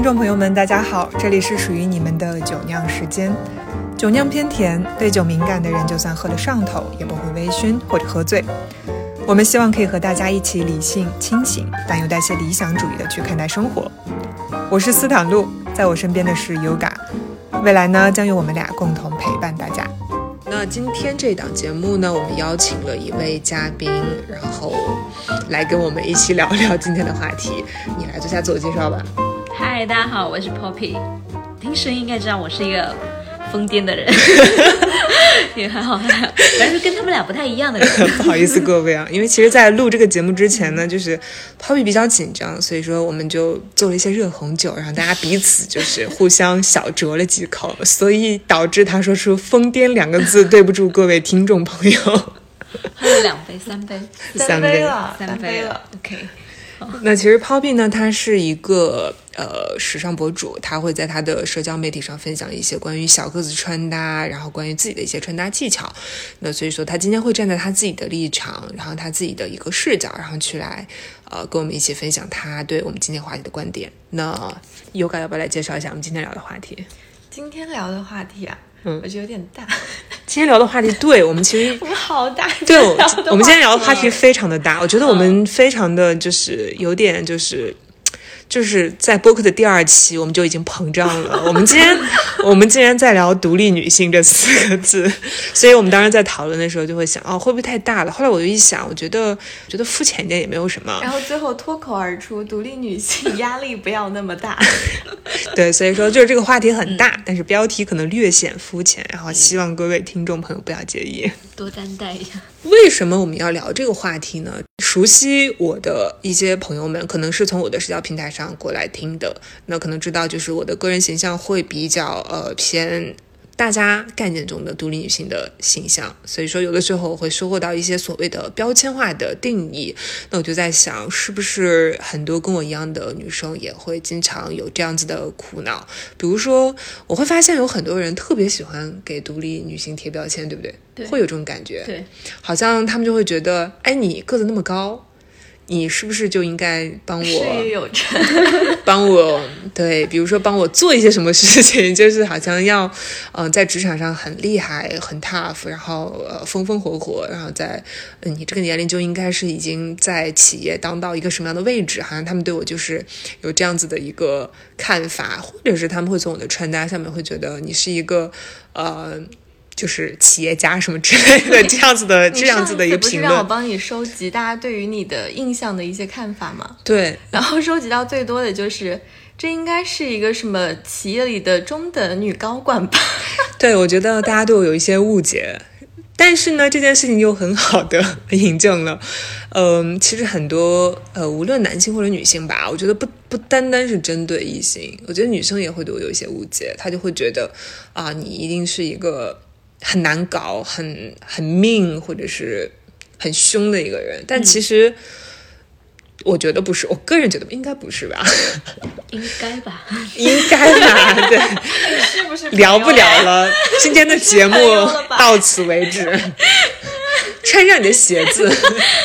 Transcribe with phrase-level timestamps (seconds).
[0.00, 3.30] 听众朋友们，大家好，这里是属于你们的酒酿时间。
[3.98, 8.42] 酒酿偏甜，对酒敏感的人，就算喝了上头，也不会微醺或者喝醉。
[9.26, 13.92] 我们希望可以和大家一起理性清醒，但又带些理想主义的去看待生活。
[14.70, 16.90] 我是斯坦路，在我身边的是 Yoga，
[17.62, 19.86] 未来呢将由我们俩共同陪伴大家。
[20.46, 23.90] 那今天这档节目呢，我们邀请了一位嘉宾，
[24.26, 24.72] 然后
[25.50, 27.62] 来跟我们一起聊聊今天的话题。
[27.98, 29.04] 你来做下自我介绍吧。
[29.80, 30.94] 嗨，大家好，我是 Poppy。
[31.58, 32.94] 听声音应该知道我是一个
[33.50, 34.06] 疯癫的人，
[35.56, 36.26] 也还好，还好，
[36.58, 37.88] 反正是跟他们俩不太一样的人。
[38.18, 41.18] 不好意思各位啊，因为其实，在录这个节目之前呢，就是
[41.58, 51.98] Poppy 比较紧张，所以说我们就做了一些热红酒，然后大家彼此就是互相小酌了几口，所以导致他说出“疯癫”两个字，对不住各位听众朋友。
[52.94, 53.98] 喝了两杯、三杯、
[54.34, 55.80] 三杯了，三杯了。
[55.96, 56.18] OK。
[57.02, 65.92] 那其实 Poppy 呢，他是一个呃时尚博主，他会在他的社交媒体上分享一些关于小个子穿搭，然后关于自己的一些穿搭技巧。
[66.38, 70.86] 那所以说，他今天会站在他自己的立场，然后他自己的一个视角，然后去来
[71.30, 73.90] 呃跟我们一起分享他对我们今天话题的观点。
[74.10, 74.32] 那
[74.92, 76.84] Yoga 要不要来介绍一下我们今天聊的话题？
[77.30, 79.66] 今天聊的话题啊，嗯我觉得有点大。
[80.26, 82.78] 今天聊的话题，对我们其实 我们好大，对，
[83.30, 87.74] 我们今天聊的话题题非常的大，我觉得我们非常的就是有点就是。
[88.50, 91.40] 就是在播客的第二期，我们就已经膨胀了。
[91.46, 91.96] 我们今天，
[92.44, 95.10] 我们竟然在聊“独立女性”这四个字，
[95.54, 98.10] 所以我们当时在讨论的时候就会想，哦，会不会太大了？
[98.10, 99.38] 后来我就一想，我觉得，
[99.68, 100.98] 觉得肤浅一点也没有什么。
[101.00, 104.58] 然后最后脱口而出，独立女性压力不要那么大。
[105.54, 111.30] 对，所以说就是这个话题很大，但是标题可能略显肤浅，然后希望各位听众朋友不要介意。
[111.54, 112.32] 多担待一下。
[112.64, 114.62] 为什么我们要聊这个话题呢？
[114.82, 123.14] 熟悉我的一些朋友们，可能是从我的社交平台上过来听的，那可能知道，就是我的个人形象会比较呃偏
[123.60, 129.94] 大家概念中的独立女性的形象，所以说有的时候我会收获到一些所谓的标签化的定义，
[130.30, 135.86] 那我就在想，是不是很多跟我一样的女生也会经常有这样子的苦恼？
[136.16, 136.74] 比如说，
[137.06, 140.74] 我会发现有很多人特别喜欢给独立女性贴标签，对不对？
[140.94, 141.82] 对会有这种感觉。
[141.84, 142.02] 对，
[142.40, 145.06] 好像他们就会觉得，哎，你个子那么高，
[145.72, 148.20] 你是不是就应该帮事业我有成，
[148.84, 149.40] 帮我
[149.72, 152.86] 对，比如说帮我做一些什么事情，就是好像要
[153.30, 157.80] 嗯、呃在职场上很厉害、很 tough，然后呃风风火火，然后在
[158.22, 163.06] 嗯你这个年龄就应该是已经在企业当到一个什么样的位置，好像他们对我就是
[163.42, 168.32] 有这样子的一个看法，或者是他们会从我的穿搭上面会觉得你是一个
[168.72, 169.20] 呃。
[169.80, 176.76] 就是企业家什么之类的这样子的这样子的一个评论，不是让我帮你收集大家对于你的印象的一些看法吗？
[176.84, 179.00] 对，然后收集到最多的就是，
[179.38, 182.98] 这应该是一个什么企业里的中等女高管吧？
[183.58, 185.58] 对，我觉得大家对我有一些误解，
[186.14, 189.00] 但是呢，这件事情又很好的 引证了，
[189.54, 197.50] 嗯、其实很多呃，无论男性或者女性吧，我觉得不不单单是针对异性，我觉得女生也会对我有一些误解，她就会觉得
[197.94, 199.40] 啊、你一定是一个
[199.80, 202.70] 很难搞、很很命或者是
[203.18, 204.94] 很凶的一个人，但其实。
[206.22, 208.22] 我觉得不是，我个人觉得应该不是吧，
[209.08, 209.86] 应该吧？
[210.14, 211.38] 应该吧，对，
[212.04, 214.54] 是不是聊不了了，今天的节目
[215.18, 216.04] 到此为止。
[217.42, 218.54] 穿上你的鞋子。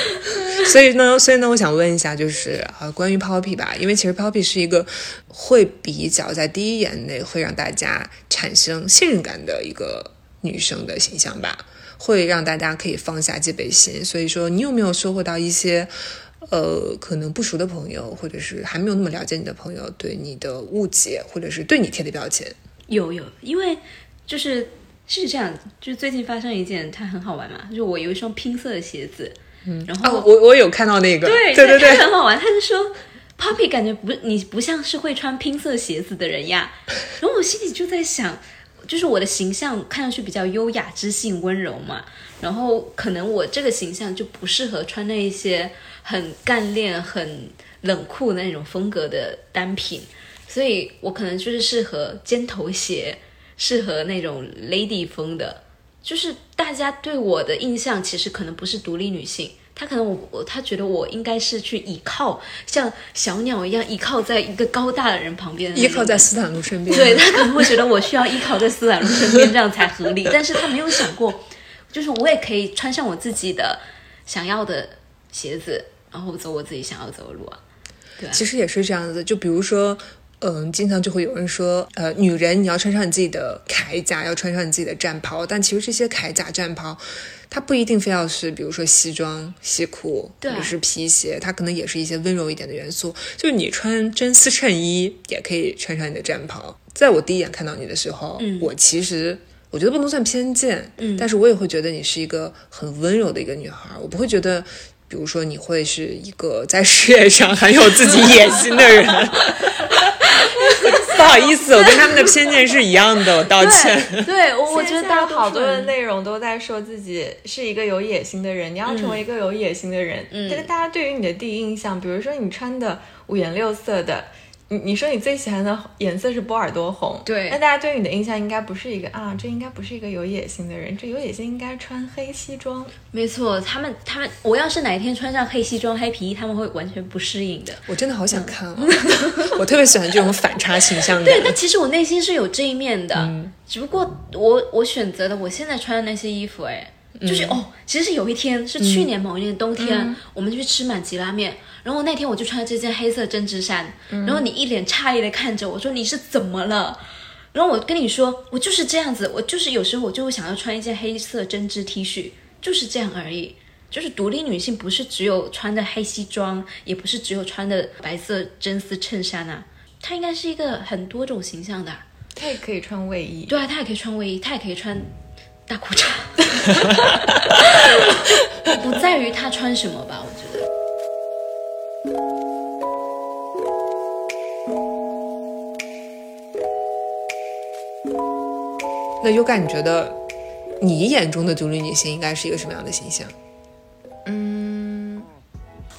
[0.68, 4.86] 所以呢，所以呢，我想问一下，就是呃，关于 Poppy 吧，因为其实 Poppy 是一个
[5.30, 10.12] 会比较在第一眼内会让大家产生信任感的一个
[10.45, 11.65] 女生的形象吧，
[11.97, 14.06] 会让大家可以放下戒备心。
[14.06, 15.88] 所以说，你有没有收获到一些
[16.51, 22.47] 呃可能不熟的朋友，或者是还没有那么了解你的朋友对你的误解，或者是对你贴的标签？
[22.88, 23.77] 有有，因为
[24.27, 24.69] 就是
[25.07, 25.51] 是这样，
[25.81, 29.31] 就是最近发生一件，它很好玩嘛，就我有一双拼色的鞋子，
[29.65, 32.39] 嗯，然后哦，我我有看到那个，对对对很好玩。
[32.39, 32.95] 他就说
[33.39, 36.71] ，Poppy 感觉不，你不像是会穿拼色鞋子的人呀。
[37.21, 38.38] 然后我心里就在想，
[38.88, 42.06] 就是我的形象看上去比较优雅、知性、温柔嘛，
[42.42, 45.72] 然后可能我这个形象就不适合穿那一些
[46.04, 47.50] 很干练、很
[47.82, 50.02] 冷酷的那种风格的单品，
[50.48, 53.18] 所以我可能就是适合尖头鞋，
[53.58, 55.64] 适合那种 lady 风的。
[56.02, 66.95] 就是大家对我的印象其实可能不是独立女性，他可能我我他觉得我应该是去依靠像小鸟一样依靠在一个高大的人旁边依靠在斯坦路身边。
[66.95, 70.24] 对他可能会觉得我需要依靠在斯坦路身边，这样才合理。
[70.31, 71.44] 但是他没有想过，
[71.92, 73.77] 就是我也可以穿上我自己的
[74.25, 74.88] 想要的
[75.30, 77.60] 鞋子，然后走我自己想要走的路啊。
[78.18, 79.98] 对啊，其实也是这样子的，就比如说，
[80.47, 86.95] 嗯，经常就会有人说，呃，女人你要穿上你自己的铠甲，要穿上你自己的战袍，但其实这些铠甲、战袍，
[87.50, 93.15] 它不一定非要是，比如说西装、西裤，或者是皮鞋，它可能也是一些温柔一点的元素。
[93.36, 96.80] 就是你穿真丝衬衣，也可以穿上你的战袍。
[96.94, 99.36] 在我第一眼看到你的时候，嗯我其实
[99.71, 104.63] 我觉得不能算偏见，嗯但是我也会觉得你是一个很温柔的一个女孩，我不会觉得。
[105.07, 109.06] 比如说，你会是一个在事业上 很有自己野心的人。
[111.17, 114.00] 不好意思，我跟他们的偏见是一样的，我道歉。
[114.25, 120.25] 对，我 我觉得大家好多的内容都在说自己是一个有野心的人，你要成为一个有野心的人。
[120.31, 124.25] 嗯但是大家对于你的第一印象，比如说你穿的五颜六色的，
[124.67, 132.83] 你你说你最喜欢的颜色是波尔多红，对那大家对于你的印象应该不是一个啊，这应该不是一个有野心的人，这有野心应该穿黑西装。
[133.12, 137.71] 没错，他们他们，我要是哪一天穿上黑西装、黑皮衣，他们会完全不适应的。
[137.85, 138.75] 我真的好想看啊！
[139.59, 141.25] 我特别喜欢这种反差形象的。
[141.25, 146.91] 对，但其实我内心是有这一面的，只不过我我选择的我现在穿的那些衣服，哎，
[147.21, 151.56] 就是、哦，其实是有一天是去年某一年冬天，我们去吃满吉拉面，
[151.86, 157.00] 然后那天我就穿了这件黑色针织衫，然后你一脸诧异的看着我说你是怎么了？
[157.54, 163.56] 然后我跟你说，我就是这样子，我就是有时候我就会想要穿一件黑色针织 T 恤，就是这样而已。
[163.92, 169.64] 就是独立女性不是只有穿的黑西装，也不是只有穿的白色真丝衬衫啊，
[170.02, 172.08] 它应该是一个很多种形象的啊。
[172.34, 175.00] 他也可以穿卫衣，对啊，她也可以穿卫衣，她也可以穿
[175.66, 176.08] 大裤衩，
[178.84, 180.75] 不在于她穿什么吧，我觉得。
[189.25, 190.13] 那 Yoga，你觉得
[190.80, 193.27] 你眼中的独立女性应该是一个什么样的形象？
[194.27, 195.19] 嗯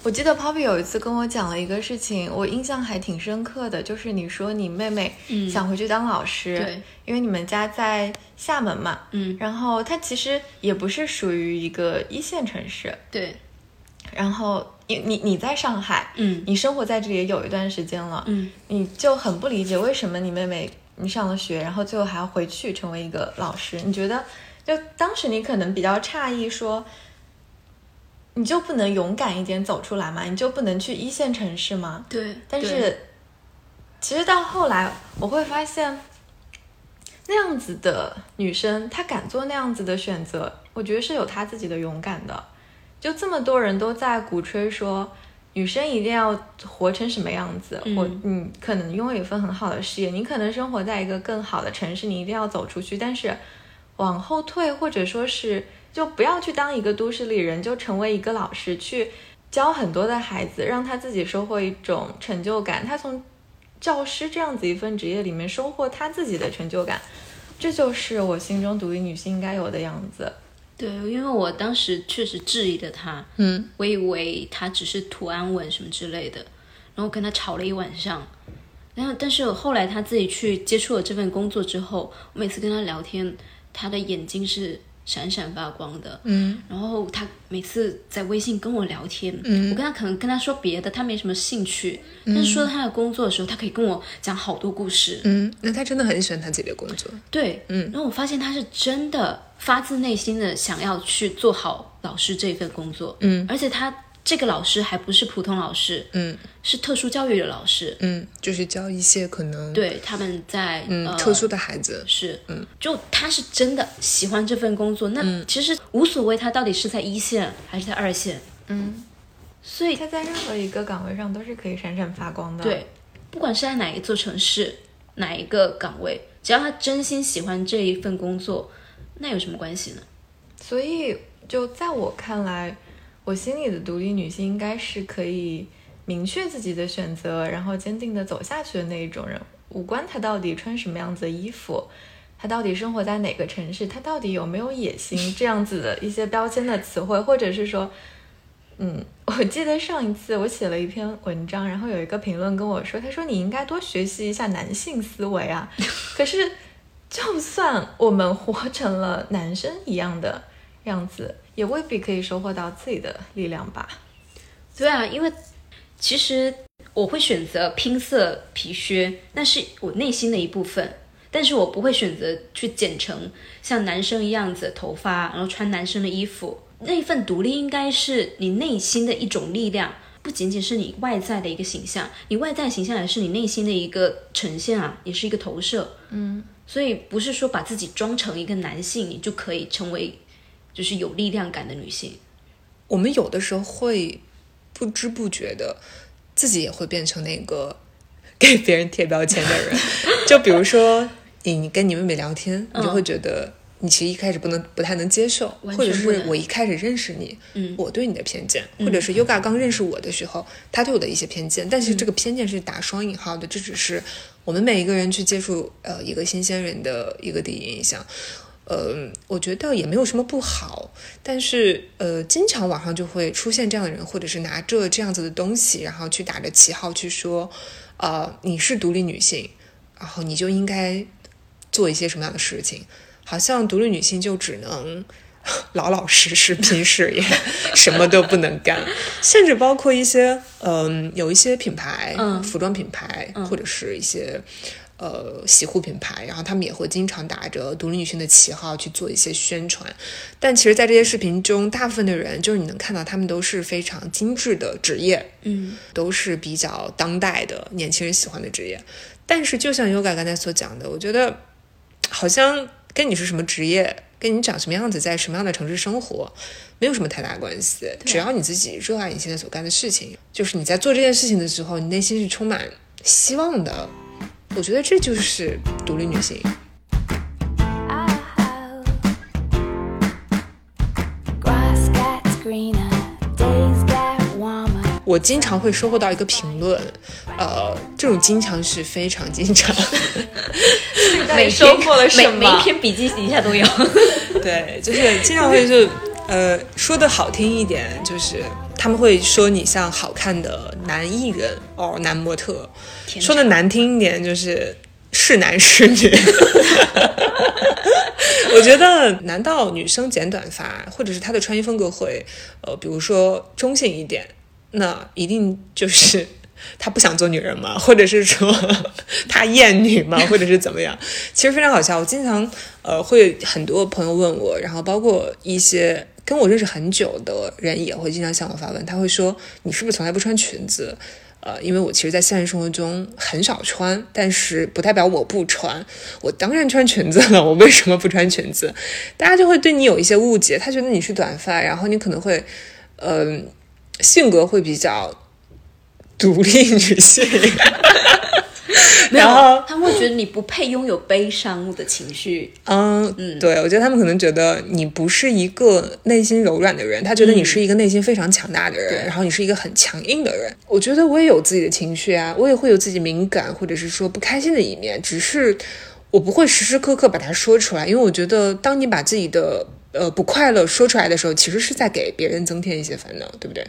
[0.05, 5.13] 我记得 Poppy 有一次跟我讲了一个事情，我印象还挺深刻的，就是你说你妹妹
[5.51, 13.35] 想回去当老师，对因为你们家在厦门嘛，嗯，然后她其实也不是属于一个一线城市，对，
[14.13, 24.25] 然后你你你在上海，嗯你生活在这里也有一段时间了，嗯，你就很不理解为什么你妹妹你上了学，然后最后还要回去成为一个老师，你觉得
[24.65, 26.85] 就当时你可能比较诧异说。
[28.39, 30.23] 你就不能勇敢一点走出来吗？
[30.25, 32.05] 你就不能去一线城市吗？
[32.07, 32.95] 对，但是，
[33.99, 35.99] 其实到后来我会发现，
[37.29, 42.45] 那样子的女生，她敢做那样子的选择，我觉得是有她自己的勇敢的。
[43.01, 45.11] 就这么多人都在鼓吹说，
[45.57, 52.99] 女生一定要活成什么样子，嗯或你可能拥有一份很好的事业，你可能生活在一个更好的城市，你一定要走出去。
[52.99, 53.35] 但是
[53.97, 59.11] 往后退，或者说是就不要去当一个都市丽人，就成为一个老师，去
[59.51, 62.87] 教很多的孩子，让他自己收获一种成就感。
[62.87, 63.23] 他从
[63.81, 67.01] 教师这样子一份职业里面收获他自己的成就感，
[67.59, 70.31] 这就是我心中独立女性应该有的样子。
[70.79, 76.45] 对，因为我当时确实质疑了他，嗯，我以为他只是图安稳什么之类的，
[76.95, 78.27] 然后跟他吵了一晚上。
[78.95, 83.37] 然后，但是后来他自己去接触了这份工作之后，我每次跟他聊天，
[83.73, 89.71] 他的眼睛是闪闪发光的，嗯，然后他每次在微信跟我聊天，嗯。
[89.71, 97.11] 我跟他可能跟他说别的，他没什么兴趣，但是说到他的工作的时候，他可以跟我讲好多故事，嗯，那他真的很喜欢他自己的工作。
[97.31, 97.85] 对，嗯。
[97.93, 103.47] 然后我发现他是真的发自内心的想要去做好老师这份工作，嗯。
[103.49, 103.95] 而且他
[104.27, 106.37] 这个老师还不是普通老师，嗯。
[106.69, 112.03] 是特殊教育的老师，嗯，就是教一些可能对，他们在呃嗯特殊的孩子。
[112.09, 119.01] 是，嗯，就他是真的喜欢这份工作，那其实无所谓他到底是在一线还是在二线，嗯，
[119.63, 122.85] 所以他在任何一个岗位上都是可以闪闪发光的。，对，
[123.31, 124.75] 不管是在哪一座城市，
[125.15, 128.73] 哪一个岗位，只要他真心喜欢这一份工作，
[129.21, 130.03] 那有什么关系呢？
[130.61, 131.17] 所以
[131.47, 132.77] 就在我看来，
[133.27, 135.67] 我心里的独立女性应该是可以
[136.05, 139.41] 明确自己的选择，然后坚定的走下去的那一种人。
[139.71, 141.83] 无关她到底穿什么样子的衣服，
[142.39, 147.91] 她到底生活在哪个城市，她到底有没有野心，这样子的一些标签的词汇，或者是说，
[148.79, 155.69] 嗯，我记得上一次我写了一篇文章，然后有一个评论跟我说，他说你应该多学习一下男性思维啊。
[156.17, 156.53] 可是，
[157.11, 160.45] 就算我们活成了男生一样的
[160.85, 163.89] 样子，也未必可以收获到自己的力量吧。
[164.79, 165.33] 对啊，因为
[165.99, 166.55] 其实
[166.95, 170.95] 我会选择拼色皮靴，那是我内心的一部分，
[171.31, 173.33] 但是我不会选择去剪成
[173.63, 176.61] 像男生一样子的头发，然后穿男生的衣服。
[176.81, 185.97] 那一份独立应该是你内心的一种力量，不仅仅是你外在的一个形象，你外在形象也是你内心的一个呈现啊，也是一个投射。
[186.11, 190.19] 嗯，所以不是说把自己装成一个男性，你就可以成为
[190.77, 192.19] 就是有力量感的女性。
[192.89, 194.21] 我们有的时候会
[194.75, 195.79] 不知不觉的，
[196.35, 197.75] 自己也会变成那个
[198.39, 199.75] 给别人贴标签的人。
[200.29, 201.09] 就比如说，
[201.45, 214.03] 你你跟你妹妹聊天，你就会觉得你其实一开始不能不太能接受，或者是我一开始认识你，嗯我对你的偏见，或者是 Yoga 刚认识我的时候，他对我的一些偏见，但是这个偏见是打双引号的，这只是
[214.45, 218.05] 我们每一个人去接触呃一个新鲜人的一个第一印象。
[218.69, 220.91] 呃，我觉得也没有什么不好，
[221.23, 227.49] 但是呃，经常网上就会出现这样的人，或者是拿着这样子的东西，然后去打着旗号去说，
[227.99, 229.49] 呃，你是独立女性，
[230.01, 231.07] 然后你就应该
[231.71, 232.85] 做一些什么样的事情，
[233.25, 235.05] 好像独立女性就只能
[235.75, 237.23] 老老实实拼事业，
[237.77, 238.85] 什么都不能干，
[239.23, 244.43] 甚至包括一些嗯、有一些品牌，嗯服装品牌、或者是一些。
[244.99, 249.95] 呃，洗护品牌，然后他们也会经常打着独立女性的旗号去做一些宣传，
[250.41, 258.83] 但其实，在这些视频中，大部分的人就是你能看到，他们都是非常精致的职业，嗯都是比较当代的年轻人喜欢的职业。
[259.27, 261.41] 但是，就像 Yoga 刚才所讲的，我觉得
[262.09, 266.33] 好像跟你是什么职业，跟你长什么样子，在什么样的城市生活，
[266.79, 267.87] 没有什么太大关系。
[268.07, 272.67] 只要你自己热爱你现在所干的事情，就是你在做这件事情的时候，你内心是充满
[273.05, 273.87] 希望的。
[274.57, 276.41] 我觉得这就是独立女性。
[281.39, 282.89] Grass gets greener,
[283.37, 284.83] days get warmer.
[285.05, 286.81] 我经常会收获到一个评论，
[287.37, 289.77] 呃，这种经常是非常经常。
[291.37, 293.67] 每收获了每什么每一篇笔记底下都有。
[294.43, 295.87] 对，就是经常会就
[296.29, 298.43] 呃说的好听一点，就是
[298.77, 302.53] 他们会说你像好看的男艺人哦，男模特；
[303.21, 304.77] 说的难听一点就是
[305.13, 306.11] 是男是女。
[308.55, 312.25] 我觉得，难道女生剪短发，或者是她的穿衣风格会，
[312.63, 314.27] 呃，比如说中性一点，
[314.71, 316.27] 那一定就是
[316.79, 317.77] 她不想做女人吗？
[317.79, 318.55] 或者是说
[319.29, 320.19] 她厌女吗？
[320.31, 320.97] 或者是怎么样？
[321.35, 321.99] 其实非常好笑。
[321.99, 322.51] 我经常
[322.83, 330.99] 呃会很多朋友问我，然后包括一些跟我认识很久的人也会经常向我发问，他会说你是不是从来不穿裙子？
[331.41, 335.87] 呃，因为我其实，在现实生活中很少穿，但是不代表我不穿。
[336.21, 338.75] 我当然穿裙子了，我为什么不穿裙子？
[339.17, 342.45] 大家就会对你有一些误解，他觉得你是短发，然后你可能会，
[342.97, 343.41] 呃，
[344.01, 345.17] 性格会比较
[346.19, 347.25] 独立女性。
[349.13, 352.53] 然后，他们会觉得你不配拥有悲伤的情绪。
[352.65, 360.53] 嗯嗯，对，我觉得他们可能觉得你不是一个内心柔软的人，他觉得你是一个内心非常强大的人，然后你是一个很强硬的人。
[360.67, 365.57] 我觉得我也有自己的情绪啊，我也会有自己敏感或者是说不开心的一面，只是
[366.11, 373.65] 我不会时时刻刻把它说出来，因为我觉得当你把自己的呃不快乐说出来的时候，其实是在给别人增添一些烦恼，对不对？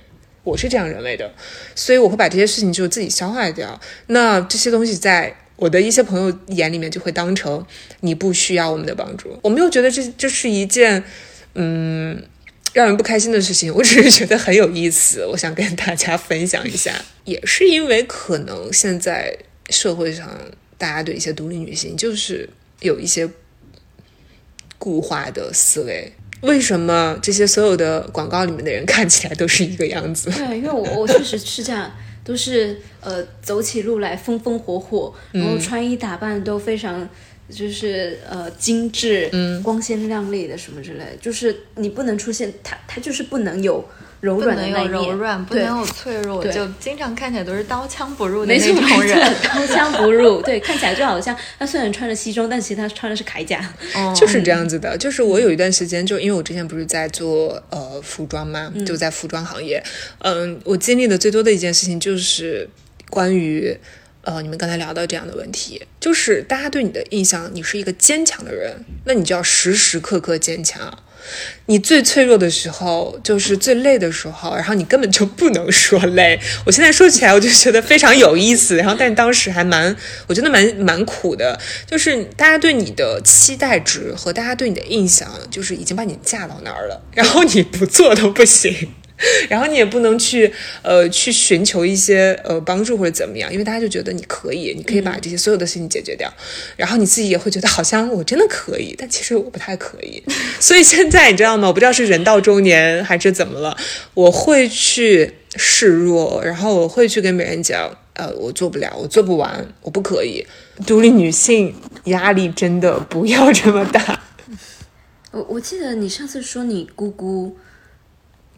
[0.48, 1.30] 我是这样认为的，
[1.76, 3.80] 所以我会把这些事情就自己消化掉。
[4.08, 7.66] 那这些东西在我的一些朋友眼里面就会当成
[8.00, 9.38] 你不需要我们的帮助。
[9.44, 11.04] 我没有觉得这这是一件
[11.56, 12.24] 嗯
[12.74, 16.94] 让人不开心的事情，我只是觉得很有意思，我想跟大家分享一下。
[17.26, 19.38] 也是因为可能现在
[19.70, 20.30] 社会上
[20.78, 22.50] 大家对一些独立女性就是
[22.80, 23.30] 有一些
[24.78, 26.14] 固化的思维。
[26.42, 30.30] 为什么这些所有的广告里面的人看起来都是一个样子？
[30.32, 31.92] 对，因为我我确实是这样，
[32.24, 37.08] 都是呃走起路来风风火火，然后穿衣打扮都非常
[37.50, 43.84] 就是呃精致、嗯、光鲜亮丽的什么之类的，就是你不能出现他他就是不能有
[44.20, 49.36] 柔软的那一能有柔，软，不对能有脆弱，对就经常看起来都是刀枪不入的，那种没错人。
[49.44, 53.60] 刀枪不入，对，看起来就好像他虽然穿着西装，但其实他穿的是铠甲。
[53.96, 59.84] 哦就是这样子的，就是我有一段时间，就因为我之前不是在做呃服装嘛，就在服装行业，
[60.20, 62.68] 嗯，我经历的最多的一件事情就是
[63.10, 63.78] 关于
[64.24, 70.98] 呃你们刚才聊到这样的问题，就是大家对你的印象，你是一个坚强的人，那你就要时时刻刻坚强。
[71.68, 76.40] 你最脆弱的时候，就是最累的时候，然后你根本就不能说累。
[76.66, 79.96] 我现在说起来，我就觉得非常有意思，然后但当时还蛮，
[80.28, 88.94] 我觉得蛮蛮苦的，就是大家对你的期待值和大家对你的印象，就是已经把你架到那儿了，然后你不做都不行。
[89.50, 96.32] 然后你也不能去呃去寻求一些呃帮助或者怎么样，因为大家就觉得你可以，你可以把这些所有的事情解决掉，
[96.76, 100.24] 然后你自己也会觉得好像我真的可以，但其实我不太可以。
[100.60, 101.68] 所以现在你知道吗？
[101.68, 103.76] 我不知道是人到中年还是怎么了，
[104.14, 110.46] 我会去示弱，然后我会去跟别人讲，呃，我做不了，我做不完，我不可以。
[110.86, 111.74] 独立女性
[112.06, 114.22] 压力真的不要这么大。
[115.32, 117.58] 我我记得你上次说你姑姑，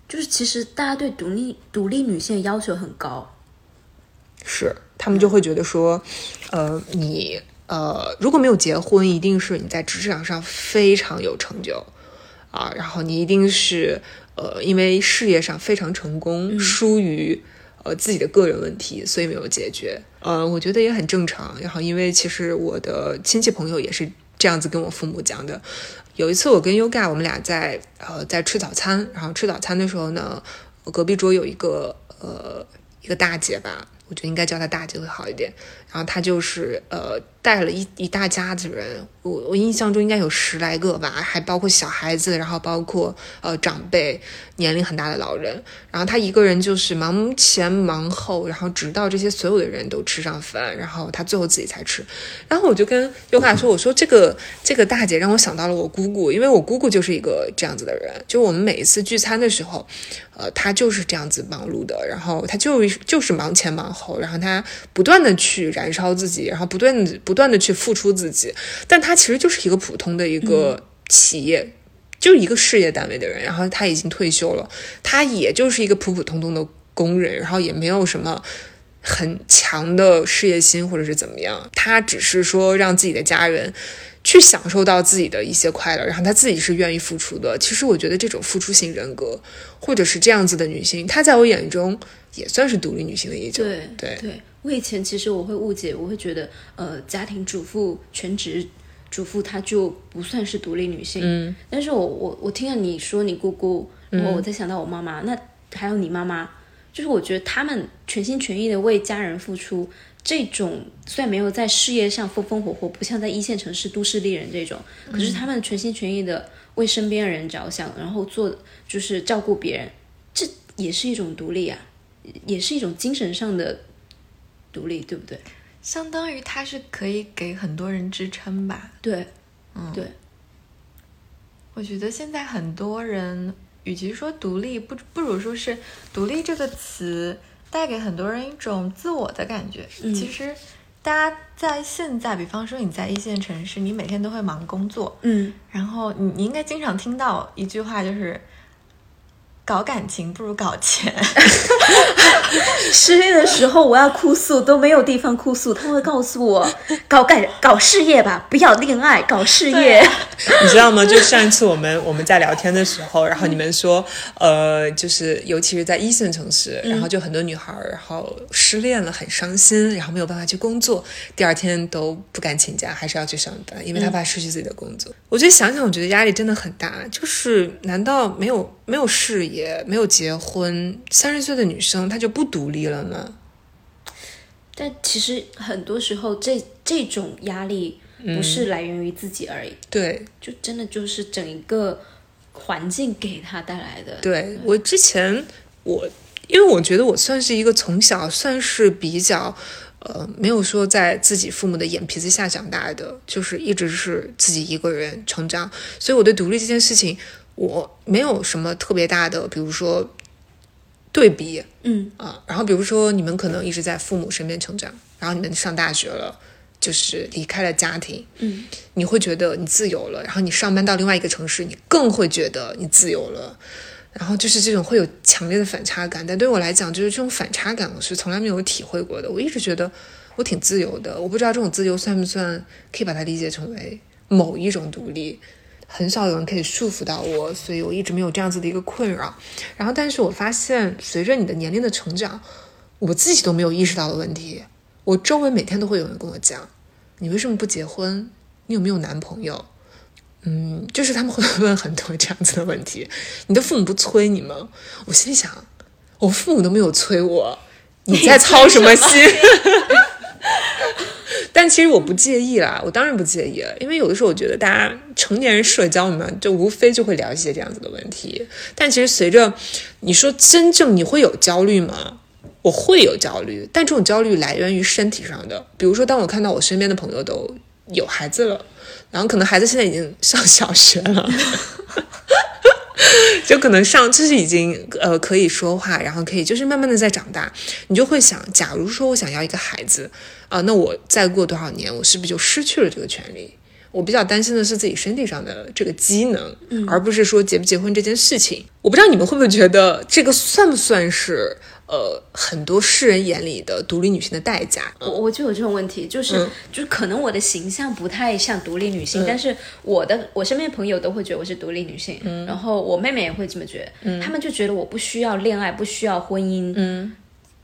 [0.09, 3.31] 就是其实大家对独立独立女性的要求很高，
[4.43, 6.01] 是，他们就会觉得说，
[6.49, 11.85] 呃，你呃如果没有结婚，一定是你在职场上非常有成就
[12.49, 14.01] 啊，然后你一定是
[14.35, 17.39] 呃因为事业上非常成功，疏于
[17.83, 20.01] 呃自己的个人问题，所以没有解决。
[20.21, 21.55] 呃，我觉得也很正常。
[21.61, 25.61] 然后因为其实我的亲戚朋友也是这样子跟我父母讲的。
[26.19, 30.43] 有一次我跟优盖我们俩在呃在吃早餐，然后吃早餐的时候呢，
[30.83, 32.67] 我隔壁桌有一个呃
[33.01, 35.53] 一个大姐吧，我觉得应该叫她大姐会好一点。
[35.91, 44.19] 然后她就是呃带了一一大家子人，我我印象中应该有十来个吧，还包括小孩子，然后包括呃长辈，
[44.57, 45.63] 年龄很大的老人。
[45.89, 52.05] 然后她一个人就是忙前忙后，然后直到这些所有的人都吃上饭，然后她最后自己才吃。
[52.47, 58.13] 然后我就跟优卡说：“我说这个这个大姐让我想到了我姑姑，因为我姑姑就是一个这样子的人。
[58.27, 59.87] 就我们每一次聚餐的时候，
[60.35, 68.53] 呃，她就是这样子忙碌的，然后她就就是忙前忙后，然后她不断的去燃烧自己，然后不断的不断的去付出自己。
[68.87, 71.73] 但他其实就是一个普通的一个企业。
[72.19, 74.69] 就是一个事业单位的人，然后他已经退休了，
[75.01, 78.43] 他也就是一个普普通通的工人，然后也没有什么
[79.01, 83.73] 很强的事业心或者是怎么样，他只是说让自己的家人
[84.21, 87.57] 去享受到自己的一些快乐，然后他自己是愿意付出的。
[87.57, 89.41] 其实我觉得这种付出型人格，
[89.79, 91.97] 或者是这样子的女性，她在我眼中
[92.35, 93.63] 也算是独立女性的一种。
[93.63, 98.65] 对对对，我以前其实我会误解，我会觉得呃家庭主妇全职。
[99.11, 105.35] 主妇她就不算是独立女性，嗯，但是我我我听了你说你姑姑，然后我再想到我妈妈，那
[105.73, 106.47] 还有你妈妈，
[106.93, 109.89] 就是我觉得他们全心全意的为家人付出，
[110.23, 114.79] 这种虽然没有在事业上风风火火，不像在一线城市都市丽人这种，
[115.11, 118.55] 可是他们全心全意的为身边的人着想，然后做
[118.87, 119.89] 就是照顾别人，
[120.35, 121.79] 这也是一种独立啊，
[122.45, 123.79] 也是一种精神上的
[124.71, 125.39] 独立，对不对？
[125.81, 128.91] 相当于他是可以给很多人支撑吧。
[129.01, 129.27] 对，
[129.73, 130.11] 嗯，对，
[131.73, 133.53] 我觉得现在很多人，
[133.85, 135.77] 与其说独立，不不如说是
[136.13, 137.39] 独立这个词
[137.71, 139.87] 带给很多人一种自我的感觉。
[140.03, 140.53] 嗯其实，
[141.01, 148.39] 大家在现在，比方说你在一线城市，你每天都会忙工作，嗯，然后你你应该经常听到一句话，就是
[149.69, 151.13] 搞感情不如搞钱。
[152.91, 156.67] 失恋的时候我要哭诉都没有地方哭诉，他会告诉我
[157.07, 160.01] 搞感搞事业吧，不要恋爱，搞事业。
[160.63, 161.05] 你知道吗？
[161.05, 164.03] 就上一次我们我们在聊天的时候，然后你们说，
[164.39, 171.03] 呃，就是尤其是在一线城市，然后就很多女孩儿，然后失恋了，很伤心，然后没有办法去工作，
[171.35, 175.13] 第二天都不敢请假，还是要去上班，因为她怕失去自己的工作。
[175.27, 176.89] 我觉得想想，我觉得压力真的很大。
[177.11, 183.35] 就是难道没有没有事业，没有结婚，三十岁的女生她就不独立了呢？
[184.75, 187.99] 但其实很多时候，这这种压力
[188.35, 192.01] 不是来源于自己而已，对，就真的就是整一个
[192.53, 194.17] 环境给他带来的。
[194.21, 195.45] 对我之前
[195.83, 196.07] 我，
[196.47, 199.53] 因为我觉得我算是一个从小算是比较，
[199.99, 207.17] 呃，没有说在自己父母的眼皮子下长大的，就是一直是自己一个人成长，所以我对独立这件事情，
[207.59, 210.15] 我没有什么特别大的，比如说
[211.11, 216.39] 对比嗯啊，然后比如说你们可能一直在父母身边成长，然后你们上大学了。
[216.81, 223.59] 就是离开了家庭，嗯，你会觉得你自由了，然后你上班到另外一个城市，你更会觉得你自由了，
[224.13, 226.25] 然后就是这种会有强烈的反差感。
[226.25, 229.29] 但对我来讲，就是这种反差感，我是从来没有体会过的。
[229.29, 229.91] 我一直觉得
[230.37, 235.37] 我挺自由的，我不知道这种自由算不算可以把它理解成为某一种独立。
[235.91, 239.35] 很少有人可以束缚到我，所以我一直没有这样子的一个困扰。
[239.75, 242.39] 然后，但是我发现，随着你的年龄的成长，
[242.99, 244.63] 我自己都没有意识到的问题，
[245.03, 246.69] 我周围每天都会有人跟我讲
[247.17, 248.29] ：“你为什么不结婚？
[248.67, 249.65] 你有没有男朋友？”
[250.43, 253.09] 嗯，就是他们会问很多这样子的问题。
[253.47, 254.69] 你的父母不催你吗？
[255.05, 255.51] 我心里想，
[256.19, 257.59] 我父母都没有催我，
[258.05, 259.25] 你在操什么心？
[261.51, 268.47] 但其实我不介意啦，我当然不介意了，因为有的时候我觉得大家成年人社交嘛，就无非就会聊一些这样子的问题。
[268.75, 269.53] 但其实随着
[270.01, 272.19] 你说真正你会有焦虑吗？
[272.61, 277.49] 我会有焦虑，但这种焦虑来源于身体上的，比如说当我看到我身边的朋友都
[277.93, 278.65] 有孩子了，
[279.11, 281.29] 然后可能孩子现在已经上小学了。
[283.47, 287.51] 就可能上就是已经呃可以说话，然后可以就是慢慢的在长大，
[287.87, 290.09] 你就会想，假如说我想要一个孩子
[290.49, 293.55] 啊、那我再过多少年，我是不是就失去了这个权利？
[293.91, 296.55] 我比较担心的是自己身体上的这个机能，
[296.87, 298.65] 而不是说结不结婚这件事情。
[298.81, 304.83] 我不知道你们会不会觉得这个算不算是呃很多世人眼里的独立女性的代价？
[304.99, 306.49] 我我就有这种问题，就是、嗯。
[306.71, 312.45] 就是可能我的形象不太像独立女性，但是我的我身边朋友都会觉得我是独立女性，嗯。
[312.45, 317.11] 然后我妹妹也会这么觉得，他们就觉得我不需要恋爱，不需要婚姻，嗯，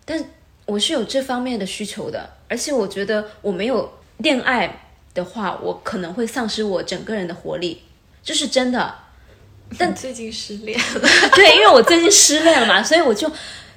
[0.04, 0.24] 但
[0.66, 4.85] 我是有这方面的需求的，而且我觉得我没有恋爱
[5.16, 7.82] 的话，我可能会丧失我整个人的活力，
[8.24, 8.94] 这是真的。
[9.80, 11.02] 但最近失恋了，
[11.34, 13.28] 对，因为我最近失恋了嘛，所以我就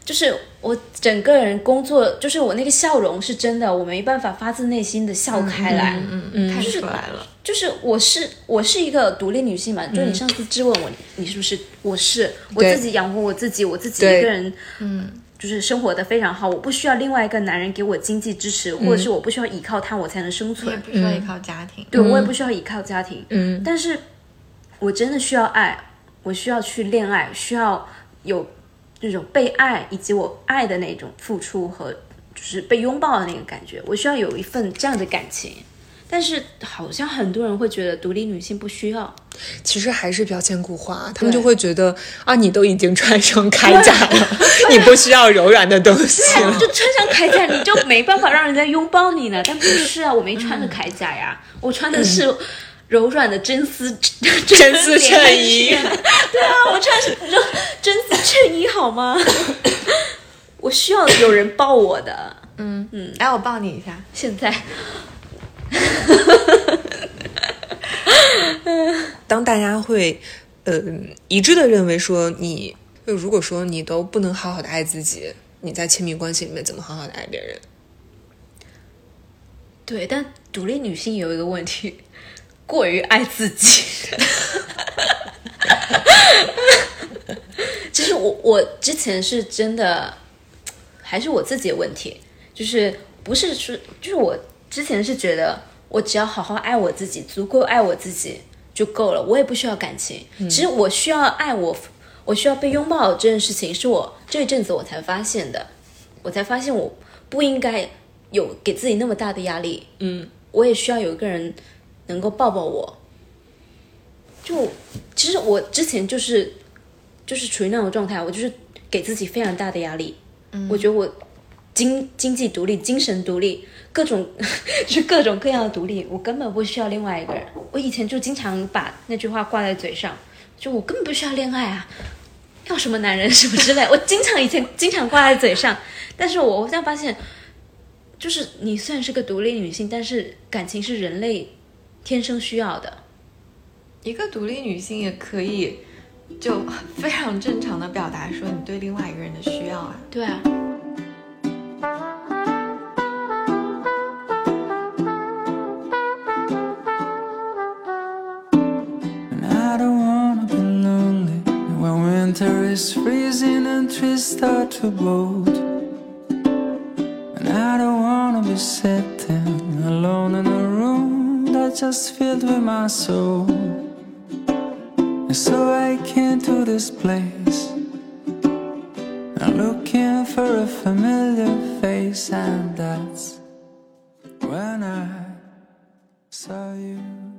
[0.04, 5.98] 就是我整个人工作，就是我那个笑容是真的，我没办法发自内心的笑开来。
[6.10, 7.26] 嗯嗯，看出来了。
[7.42, 11.58] 就是我是我是一个独立女性嘛，就你上次质问我，你是不是？
[11.80, 20.76] 我是我自己养活我自己，我自己一个人，嗯，就是生活的非常好，我不需要另外一个男人给我经济支持，或者是我不需要依靠他我才能生存也。
[20.78, 23.98] 不需要依靠家庭，对我也不需要依靠家庭，嗯，但是
[24.80, 25.78] 我真的需要爱，
[26.24, 27.88] 我需要去恋爱，需要
[28.24, 28.44] 有
[29.00, 31.92] 那种被爱以及我爱的那种付出和
[32.34, 35.52] 就是被拥抱的那个感觉，我需要有一份这样的感情。
[36.10, 39.14] 但是好像很多人会觉得独立女性不需要，
[39.62, 41.94] 其实还是标签固化，他们就会觉得
[42.24, 44.28] 啊，你都已经穿上铠甲了，
[44.70, 46.56] 你不需要柔软的东西了。
[46.58, 49.42] 就穿上铠甲你就没办法让人家拥抱你了。
[49.44, 52.34] 但不是啊，我没穿着铠甲呀，我穿的是
[52.88, 53.94] 柔软的真丝
[54.46, 55.68] 真丝衬衣
[56.32, 57.42] 对啊，我穿的是真
[57.82, 59.18] 真丝衬衣好吗？
[60.60, 62.34] 我需要有人抱我的。
[62.56, 63.96] 嗯嗯，来，我抱你一下。
[64.12, 64.52] 现在
[69.26, 70.20] 当大家会，
[70.64, 70.82] 呃，
[71.28, 72.76] 一致的认为说你，
[73.06, 77.58] 就如果说你都不能好好的爱自己，你在亲密关系里面怎么好好的爱别人？
[79.84, 81.98] 对，但独立女性有一个问题，
[82.66, 83.82] 过于爱自己。
[87.92, 90.14] 其实我我之前是真的，
[91.02, 92.20] 还是我自己的问题，
[92.54, 94.38] 就是不是说，就是我
[94.70, 98.40] 之前是觉得我只要好好爱我自己，足够爱我自己
[98.74, 100.24] 就够了，我也不需要感情。
[100.38, 101.76] 其实我需要爱我，
[102.24, 105.66] 我需要被拥抱这件事情，是我这一阵子我才发现的，
[106.22, 106.92] 我才发现我
[107.28, 107.88] 不应该
[108.30, 109.86] 有给自己那么大的压力。
[110.00, 111.54] 嗯，我也需要有一个人
[112.06, 112.98] 能够抱抱我。
[114.44, 114.66] 就
[115.14, 116.52] 其实我之前就是
[117.26, 118.52] 就是处于那种状态，我就是
[118.90, 120.16] 给自己非常大的压力。
[120.52, 121.10] 嗯，我觉得我
[121.74, 123.66] 经经济独立、精神独立，
[123.98, 124.24] 各种
[124.86, 127.42] 就 是各种各样的独立，我根本不需要另外一个人。
[127.72, 130.16] 我以前就经常把那句话挂在嘴上，
[130.56, 131.88] 就我根本不需要恋爱啊，
[132.68, 135.76] 要什么男人什么之类，我经常以前 经常挂在嘴上，
[136.16, 137.16] 但是我现在发现。
[138.20, 141.48] 就是你虽然是个独立女性，但是感情是人类
[142.02, 142.92] 天生需要的。
[144.02, 145.78] 一个独立女性也可以，
[146.40, 146.62] 就
[146.96, 149.96] 非常正常的表达说你对另外一个人的需要啊。
[150.10, 150.42] 对啊，
[162.28, 165.48] winter is freezing and trees start to bolt.
[167.38, 172.86] And I don't wanna be sitting alone in a room that's just filled with my
[172.86, 173.48] soul.
[175.28, 177.72] And so I came to this place.
[179.40, 183.40] I'm looking for a familiar face, and that's
[184.40, 185.08] when I
[186.28, 187.37] saw you.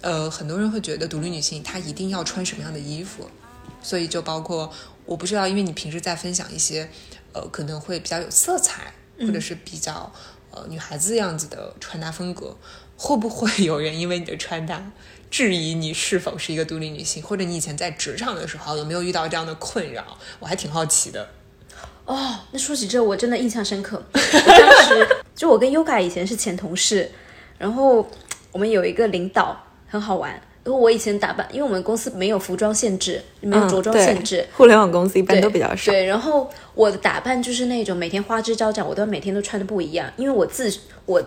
[0.00, 3.28] 呃，很多人会觉得独立女性她一定要穿什么样的衣服，
[3.82, 4.72] 所以就包括
[5.04, 6.88] 我不知道，因为你平时在分享一些
[7.32, 10.12] 呃可能会比较有色彩，或者是比较
[10.50, 12.56] 呃女孩子样子的穿搭风格，
[12.96, 14.90] 会不会 有人因为你的穿搭
[15.30, 20.16] 质疑你是否是一个独立女性，或者你以前在职场的时候有没有遇到这样的困扰？
[20.38, 21.28] 我还挺好奇的。
[22.06, 24.02] 哦，那说起这，我真的印象深刻。
[24.14, 25.06] 我当时
[25.36, 27.10] 就我跟 Yoga 以前是前同事，
[27.58, 28.08] 然后
[28.52, 29.56] 我们有一个领导
[29.88, 35.92] 很好玩，因为我以前打扮，因为我们公司没有服装限制，没有着装限制， 互联网公司一般都比较少。
[35.92, 40.72] 对，然后我的打扮就是那种每天花枝招展，我都每天都穿的不一样，因为我自
[41.06, 41.22] 我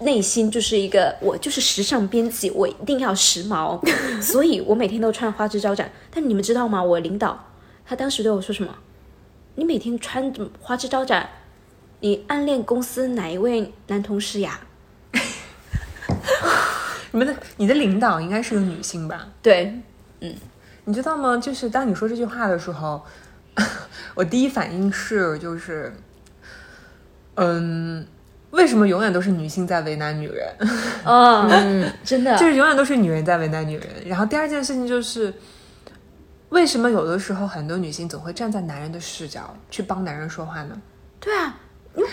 [0.00, 3.78] 内心就是一个我就是时尚编辑，我一定要时髦，
[4.22, 5.90] 所以我每天都穿花枝招展。
[6.10, 6.82] 但你们知道吗？
[6.82, 7.48] 我领导
[7.84, 8.74] 他当时对我说什么？
[9.56, 11.28] 你每天穿花枝招展，
[12.00, 14.60] 你暗恋公司哪一位男同事呀？
[17.12, 19.26] 你们的你的领导应该是个女性吧？
[19.42, 19.74] 对，
[20.20, 20.34] 嗯
[20.84, 21.36] 你知道吗？
[21.36, 23.04] 就是当你说这句话的时候，
[24.14, 25.92] 我第一反应是就是，
[27.34, 28.06] 嗯，
[28.50, 30.48] 为什么永远都是女性在为难女人？
[31.04, 31.48] 哦，
[32.02, 33.86] 真的，就是永远都是女人在为难女人。
[34.06, 35.32] 然后第二件事情就是，
[36.48, 40.76] 为什么有的时候很多女性总会站在男人的视角去帮男人说话呢？
[41.20, 41.54] 对啊，
[41.94, 42.08] 因 为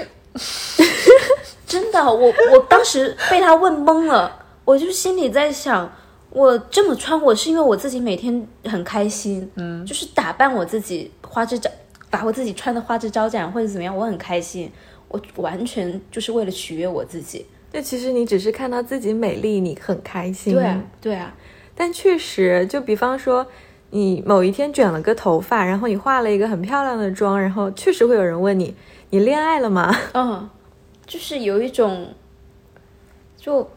[1.66, 5.90] 真的，我我当时被他问懵了，我就心里在想，
[6.30, 11.72] 我这么穿，我是因为我自己每天很开心，嗯，就是打扮我自己花枝招，
[12.10, 14.70] 把我自己穿的花枝招展或者怎么样，我很开心，
[15.08, 17.46] 我完全就是为了取悦我自己。
[17.72, 20.54] 就其实你只是看到自己美丽，你很开心。
[20.54, 21.34] 对啊，对啊，
[21.74, 23.48] 但确实，就比方说，
[23.92, 28.76] 你某一天卷了个头发，然后你化了一个很漂亮的妆，然后确实会有人问你，
[29.12, 29.96] 你恋爱了吗？
[30.14, 30.50] 嗯，
[31.06, 32.14] 就是有一种，
[33.38, 33.70] 就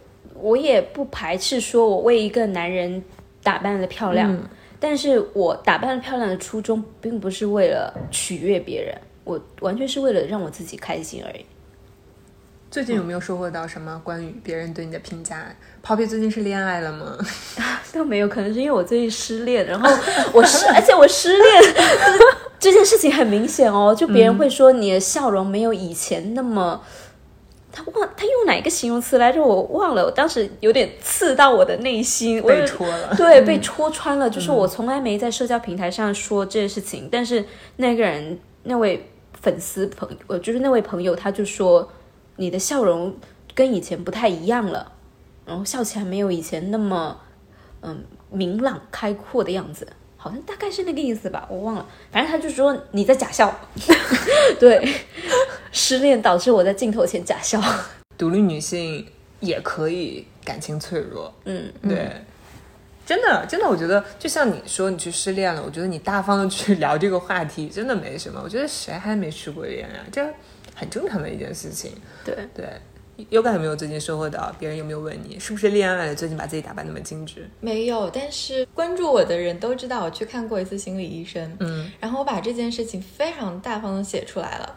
[0.43, 3.03] 我也不排斥说我为一个男人
[3.43, 4.43] 打扮的漂亮，嗯
[4.83, 11.45] 但是我打扮的漂亮的初衷并不是为了取悦别人，我完全是为了让我自己开心而已。
[12.71, 17.19] 最近有没有收获到什么关于别人对你的评价？Poppy 最近是恋爱了吗？
[17.93, 19.87] 倒没有，可能是因为我最近失恋，然后
[20.33, 21.75] 我失，而且我失恋
[22.59, 26.81] 这件事情很明显哦，就别人会说你的笑容没有以前那么。
[27.73, 29.43] 他忘他用哪一个形容词来着？
[29.43, 33.15] 我忘了，我当时有点刺到我的内心，我被有戳了。
[33.17, 34.29] 对，被戳穿了。
[34.29, 37.45] 就是我从来没在社交平台上说这件事情，但是
[37.77, 39.09] 那个人那位
[39.41, 41.89] 粉丝朋友，呃，就是那位朋友，他就说
[42.37, 43.15] 你的笑容
[43.55, 44.93] 跟以前不太一样了，
[45.47, 47.21] 然后笑起来没有以前那么
[47.83, 49.87] 嗯明朗开阔的样子。
[50.23, 51.87] 好像大概是那个意思吧，我忘了。
[52.13, 53.59] 反正他就说你在假笑，
[54.61, 54.87] 对，
[55.73, 57.59] 失恋导致我在镜头前假笑。
[58.19, 59.07] 独立女性
[59.41, 62.13] 也可以感情脆弱，嗯，对，
[63.07, 68.39] 真的真的，我觉得就像你说你去失恋了，我觉得你大方的去聊这个话题真的没什么。
[68.45, 70.05] 我觉得谁还没失过恋啊？
[70.13, 70.23] 这
[70.75, 71.93] 很正常的一件事情。
[72.23, 72.69] 对，对，
[73.31, 74.53] 优感有没有最近收获到？
[74.59, 76.15] 别人有没有问你是不是恋爱了？
[76.15, 77.49] 最近把自己打扮那么精致？
[77.61, 84.75] 没有，但是关注我的人都知道我去看过一次心理医生，嗯，然后我把这件事情非常大方的写出来了，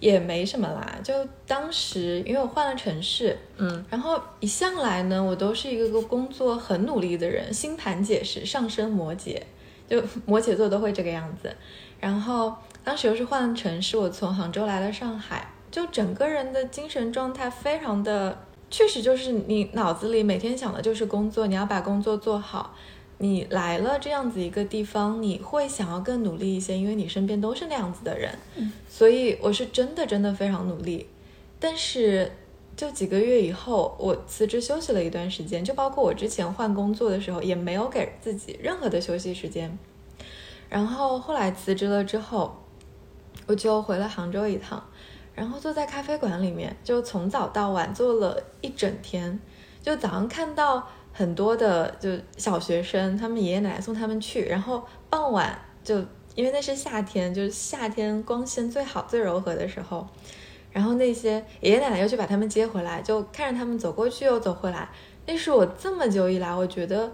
[0.00, 0.98] 也没什么啦。
[1.02, 1.12] 就
[1.46, 9.40] 当时因为我换了城市，嗯，然后一向来呢，我都是一个个工作很努力的人，星盘解释上升摩羯，
[9.88, 11.54] 就摩羯座都会这个样子。
[11.98, 22.74] 然后当时又是换了城市，我从杭州来了上海，就整个人的精神状态非常的，确实就是你脑子里每天想的就是工作，你要把工作做好。
[23.18, 28.34] 你来了这样子一个地方，你会想要更努力一些，因为你身边都是那样子的人，
[28.88, 31.06] 所以我是真的真的非常努力。
[31.60, 32.32] 但是
[32.74, 39.78] 就几个月以后，我辞职休息了一段时间，就包括我之前换工作的时候，也没有给自己任何的休息时间。
[40.70, 42.62] 然后后来辞职了之后，
[43.46, 44.82] 我就回了杭州一趟，
[45.36, 49.38] 然后坐在咖啡馆里面，就从早到晚坐了一整天。
[49.82, 55.98] 就早上看到很多的就小学生，他们爷爷奶奶送他们去，然后傍晚就
[56.34, 60.04] 因为那是夏天，就是夏天光线最好、最柔和的时候，
[60.72, 64.88] 然后那些爷爷奶奶又去把他们接回来，就看着他们走过去又走回来。
[65.26, 67.12] 那是我这么久以来，我觉得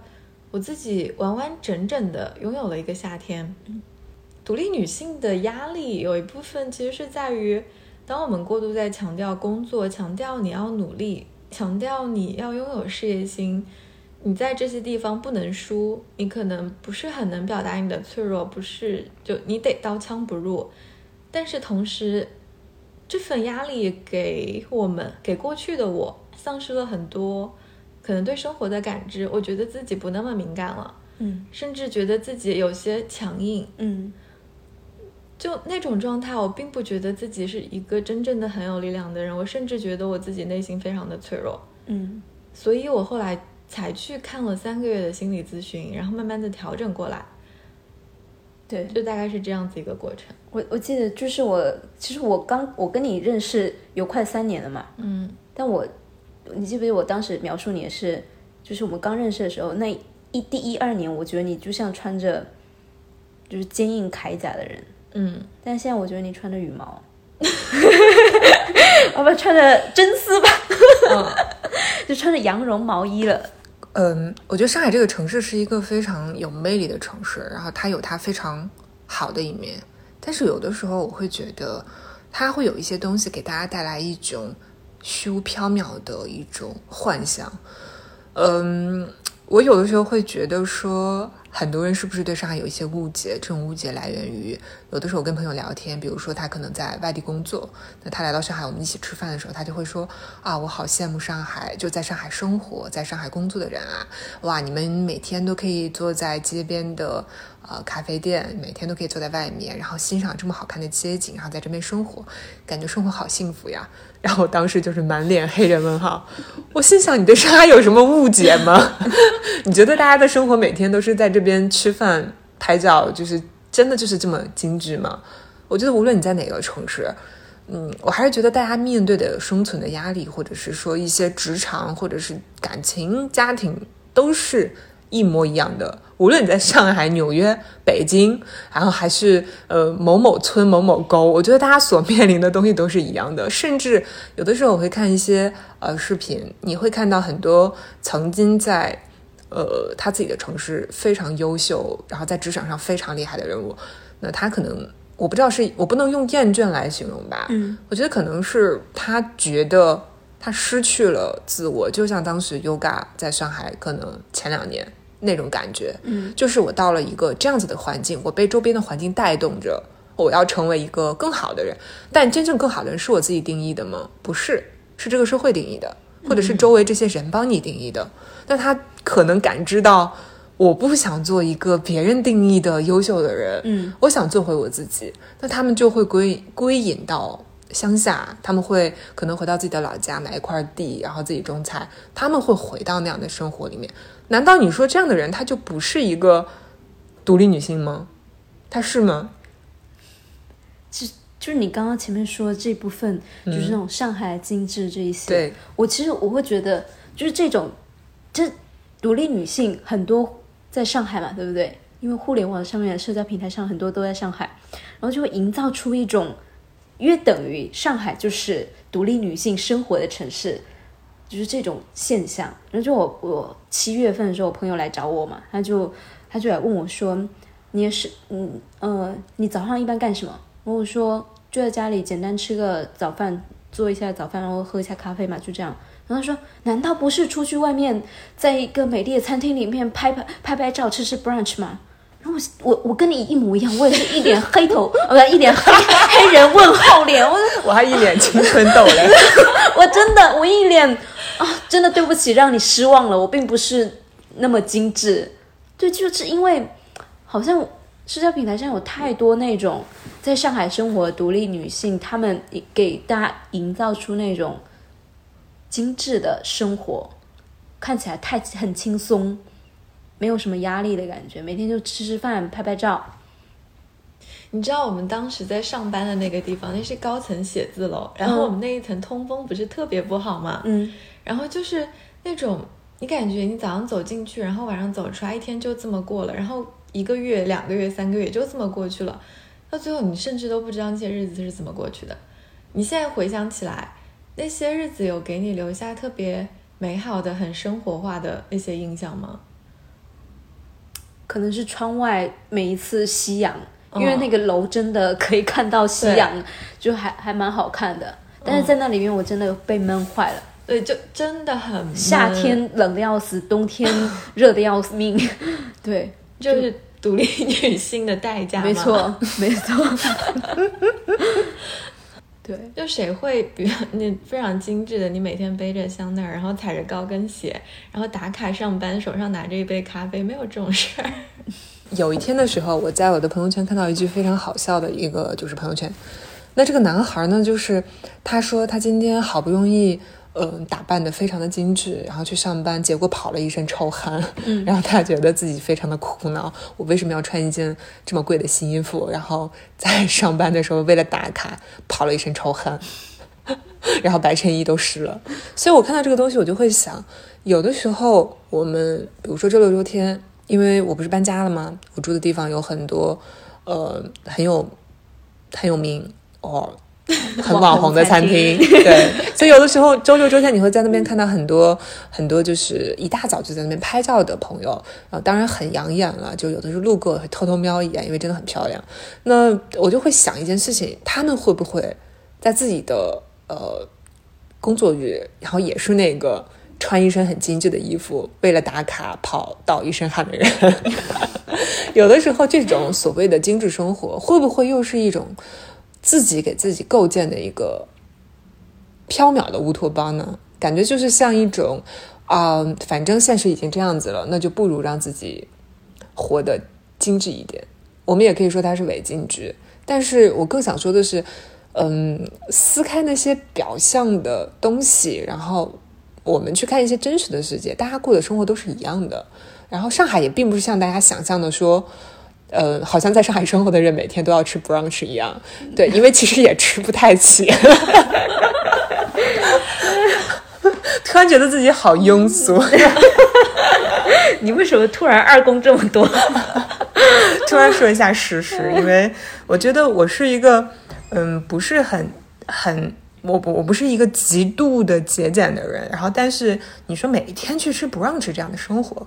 [0.50, 3.54] 我自己完完整整的拥有了一个夏天。
[4.44, 7.62] 独立女性的压力有一部分其实是在于，
[8.04, 13.64] 当我们过度在强调工作，强调你要努力，强调你要拥有事业心，
[14.22, 20.70] 你在这些地方不能输，你可能不是很能表达你的脆弱，不是就你得刀枪不入。
[21.30, 22.28] 但是同时，
[23.08, 27.56] 这份压力给我们，给过去的我，丧失了很多
[28.02, 29.28] 可能对生活的感知。
[29.32, 33.66] 我觉得自己不那么敏感了，嗯甚至觉得自己有些强硬。
[33.78, 34.12] 嗯
[35.42, 41.60] 就那种状态，我并不觉得自己是一个真正的很有力量的人，我甚至觉得我自己内心非常的脆弱。
[41.86, 47.26] 嗯所以我后来才去看了三个月的心理咨询，然后慢慢的调整过来，
[48.68, 50.32] 对，就大概是这样子一个过程。
[50.52, 51.60] 我我记得就是我，
[51.98, 55.84] 其实我刚我跟你认识有快三年了嘛，嗯但我
[56.54, 58.22] 你记不记得我当时描述你的是，
[58.62, 59.90] 就是我们刚认识的时候那
[60.30, 62.46] 一第一二年，我觉得你就像穿着
[63.48, 64.80] 就是坚硬铠甲的人，
[65.14, 67.02] 嗯，但现在我觉得你穿着羽毛，
[69.14, 70.48] 我 不然穿着真丝吧，
[72.08, 73.40] 就穿着羊绒毛衣了。
[73.94, 78.68] 嗯，我觉得上海这个城市是一个非常有魅力的城市，然后它有它非常
[79.06, 79.78] 好的一面，
[80.18, 81.84] 但是有的时候我会觉得
[82.30, 84.54] 它会有一些东西给大家带来一种
[85.02, 87.52] 虚无缥缈的一种幻想。
[88.34, 89.06] 嗯，
[89.44, 93.38] 我有的时候会觉得说，很多人是不是对上海有一些误解？
[93.38, 94.58] 这种误解来源于
[94.90, 97.68] 有的时候我跟朋友聊天，比如说他可能在外地工作，
[98.02, 100.08] 那他来到上海，我们一起吃饭的时候，他就会说
[100.42, 104.06] 啊，我好羡慕上海，就在上海生活、在上海工作的人啊，
[104.40, 107.22] 哇，你们每天都可以坐在街边的
[107.72, 112.24] 呃咖啡店，每天都可以坐在外面，然后欣赏这么好看的街景，然后在这边生活，
[112.66, 113.88] 感觉生活好幸福呀。
[114.20, 116.28] 然后当时就是满脸黑人问号，
[116.72, 118.92] 我心想你对上海有什么误解吗？
[119.64, 125.20] 你觉得大家的生活每天都是在这边吃饭、拍照，就是真的就是这么精致吗？
[125.68, 127.12] 我觉得无论你在哪个城市，
[127.66, 134.74] 嗯，我还是觉得大家面对的生存的压力，或者是说一些职场或者是感情、家庭，都是
[135.10, 135.98] 一模一样的。
[136.22, 138.40] 无论你在上海、纽约、北京，
[138.72, 143.50] 然后还是呃某某村、某某沟，我觉得大家所面临的东西都是一样的。
[143.50, 144.04] 甚至
[144.36, 148.96] 有的时候我会看一些呃视频，你会看到很多曾经在
[149.48, 153.76] 呃他自己的城市非常优秀，然后在职场上非常厉害的人物，
[154.20, 160.00] 那他可能我不知道是我不能用厌倦来形容吧，嗯，我觉得可能是他觉得
[160.38, 164.86] 他失去了自我，就像当时 Yoga 在上海可能前两年
[165.22, 169.82] 那种感觉，嗯，就是我到了一个这样子的环境，我被周边的环境带动着，
[170.16, 171.76] 我要成为一个更好的人，
[172.12, 174.10] 但真正更好的人是我自己定义的吗？
[174.20, 174.62] 不是，
[174.96, 175.96] 是这个社会定义的，
[176.28, 178.10] 或者是周围这些人帮你定义的，
[178.46, 180.12] 那他可能感知到。
[180.58, 193.90] 我不想做一个别人定义的优秀的人，嗯，我想做回我自己，那他们就会归归隐到乡下，他们会可能回到自己的老家买一块地，然后自己种菜，他们会回到那样的生活里面。
[194.28, 196.46] 难道你说这样的人他就不是一个
[197.24, 198.06] 独立女性吗？
[198.70, 199.30] 他是吗？
[201.38, 207.68] 就是你刚刚前面说的这部分，就是那种上海精致这一些，对，我其实我会觉得，就是这种，
[208.32, 208.48] 这
[209.00, 211.76] 独立女性很多在上海嘛，对不对？
[211.98, 216.32] 因为互联网上面的社交平台上很多都在上海，然后就会营造出一种
[217.02, 220.60] 约等于上海就是独立女性生活的城市，
[221.28, 222.46] 就是这种现象。
[222.70, 225.92] 然后就我我七月份的时候，我朋友来找我嘛，他就
[226.30, 227.28] 他就来问我说
[227.72, 230.32] ：“你也是嗯呃，你早上一般干什么？”
[230.64, 235.74] 然后我说：“就在家里简单吃个早饭，做一下早饭，然后喝一下咖啡嘛，就这样。”
[236.06, 238.02] 然后他说：“难道不是出去外面，
[238.36, 241.80] 在一个美丽的餐厅里面拍拍拍拍照，吃吃 brunch 吗？”
[242.22, 249.08] 然后我我我跟你一模一样，我也是一脸黑头， 呃，一脸黑黑人问号脸，我 我还一脸青春痘嘞。
[249.76, 250.88] 我真的我一脸
[251.38, 253.18] 啊，真的对不起，让你失望了。
[253.18, 254.02] 我并不是
[254.36, 255.32] 那么精致，
[255.76, 256.68] 对，就是因为
[257.26, 257.66] 好像
[258.06, 259.84] 社交平台上有太多那种
[260.20, 262.40] 在上海生活独立女性，她们
[262.72, 264.60] 给大家营造出那种
[265.68, 267.10] 精致的生活，
[267.80, 269.38] 看起来太很轻松，
[270.22, 273.04] 没有什么压力的感觉，每天就吃吃饭、拍拍照。
[274.52, 280.88] 你知道我们当时在上班的那个地方，那是高层写字楼，然后我们那一层通风不是特别不好嘛，嗯，
[281.24, 281.88] 然后就是
[282.22, 282.60] 那种
[283.00, 289.20] 你感觉你早上走进去，然后晚上走出来，一天就这么过了，然后一个月、两个月、三个月就这么过去了，
[289.68, 292.16] 到最后你甚至都不知道那些日子是怎么过去的。
[292.74, 293.92] 你现在回想起来，
[294.36, 296.46] 那些日子有给你留下特别
[296.78, 299.40] 美好的、很生活化的那些印象吗？
[301.32, 303.54] 可能是窗外每一次夕阳，
[303.88, 306.30] 哦因为那个楼真的可以看到夕阳，
[306.78, 308.14] 就还还蛮好看的。
[308.44, 310.42] 但是在那里面，我真的被闷坏了。
[310.66, 313.90] 对，就真的很夏天冷的要死，冬天
[314.34, 315.18] 热的要命。
[315.82, 319.74] 对，就是独立女性的代价，没错，没错。
[322.42, 327.54] 对，就谁会，比如你非常精致的，你每天背着香奈儿，然后踩着高跟鞋，
[327.92, 331.10] 然后打卡上班，手上拿着一杯咖啡，没有这种事儿。
[331.96, 335.92] 有一天的时候，我在我的朋友圈看到一句非常好笑的一个就是朋友圈，
[336.54, 337.82] 那这个男孩呢，就是
[338.24, 340.00] 他说他今天好不容易。
[340.34, 347.76] 嗯，打扮的非常的精致，然后去上班，结果跑了一身臭汗，嗯然后他觉得自己非常的苦恼，我为什么要穿一件
[348.06, 349.10] 这么贵的新衣服？
[349.10, 352.80] 然后在上班的时候为了打卡跑了一身臭汗，
[354.02, 355.20] 然后白衬衣都湿了。
[355.54, 357.04] 所以我看到这个东西，我就会想，
[357.44, 361.78] 有的时候我们比如说周六周天，因为我不是搬家了吗？
[361.94, 363.20] 我住的地方有很多
[363.64, 364.66] 呃很有
[365.54, 366.10] 很有名
[366.40, 366.74] 哦。
[367.42, 371.78] 很网红的餐厅，对， 所以有的时候周六周天你会在那边看到很多
[372.10, 374.70] 很多，就是一大早就在那边拍照的朋友，
[375.10, 378.82] 啊当然很养眼了，就有的时候路过会偷偷瞄一眼，因为真的很漂亮。
[379.24, 381.96] 那我就会想一件事情，他们会不会
[382.40, 383.88] 在自己的呃
[384.60, 386.44] 工作日，然后也是那个
[386.78, 390.50] 穿一身很精致的衣服，为了打卡跑到一身汗的人？
[391.94, 395.26] 有的时候这种所谓的精致生活，会不会又是一种？
[396.12, 397.88] 自己给自己构建的一个
[399.08, 400.38] 缥缈的乌托邦呢？
[400.60, 401.80] 感觉就是像一种
[402.26, 405.48] 啊，反正现实已经这样子了，那就不如让自己
[406.14, 406.60] 活得
[406.98, 407.66] 精致一点。
[408.04, 409.56] 我们也可以说它是伪精致，
[409.86, 411.24] 但是我更想说的是，
[411.72, 415.78] 嗯，撕开那些表象的东西，然后
[416.24, 419.24] 我们去看一些真实的世界，大家过的生活都是一样的。
[419.70, 421.88] 然后上海也并不是像大家想象的说。
[422.52, 425.40] 呃，好像在上海生活的人每天都要吃 brunch 一样，
[425.74, 427.50] 对，因为其实也吃不太起。
[431.04, 432.62] 突然觉得自己好庸俗。
[434.40, 436.08] 你为什么突然二宫这么多？
[437.48, 439.10] 突然说一下事实，因为
[439.46, 440.68] 我觉得我是一个，
[441.10, 442.10] 嗯，不是很
[442.46, 445.88] 很，我不我不是一个极度的节俭的人。
[445.90, 449.06] 然后，但是你说每天去吃 brunch 这样的生活。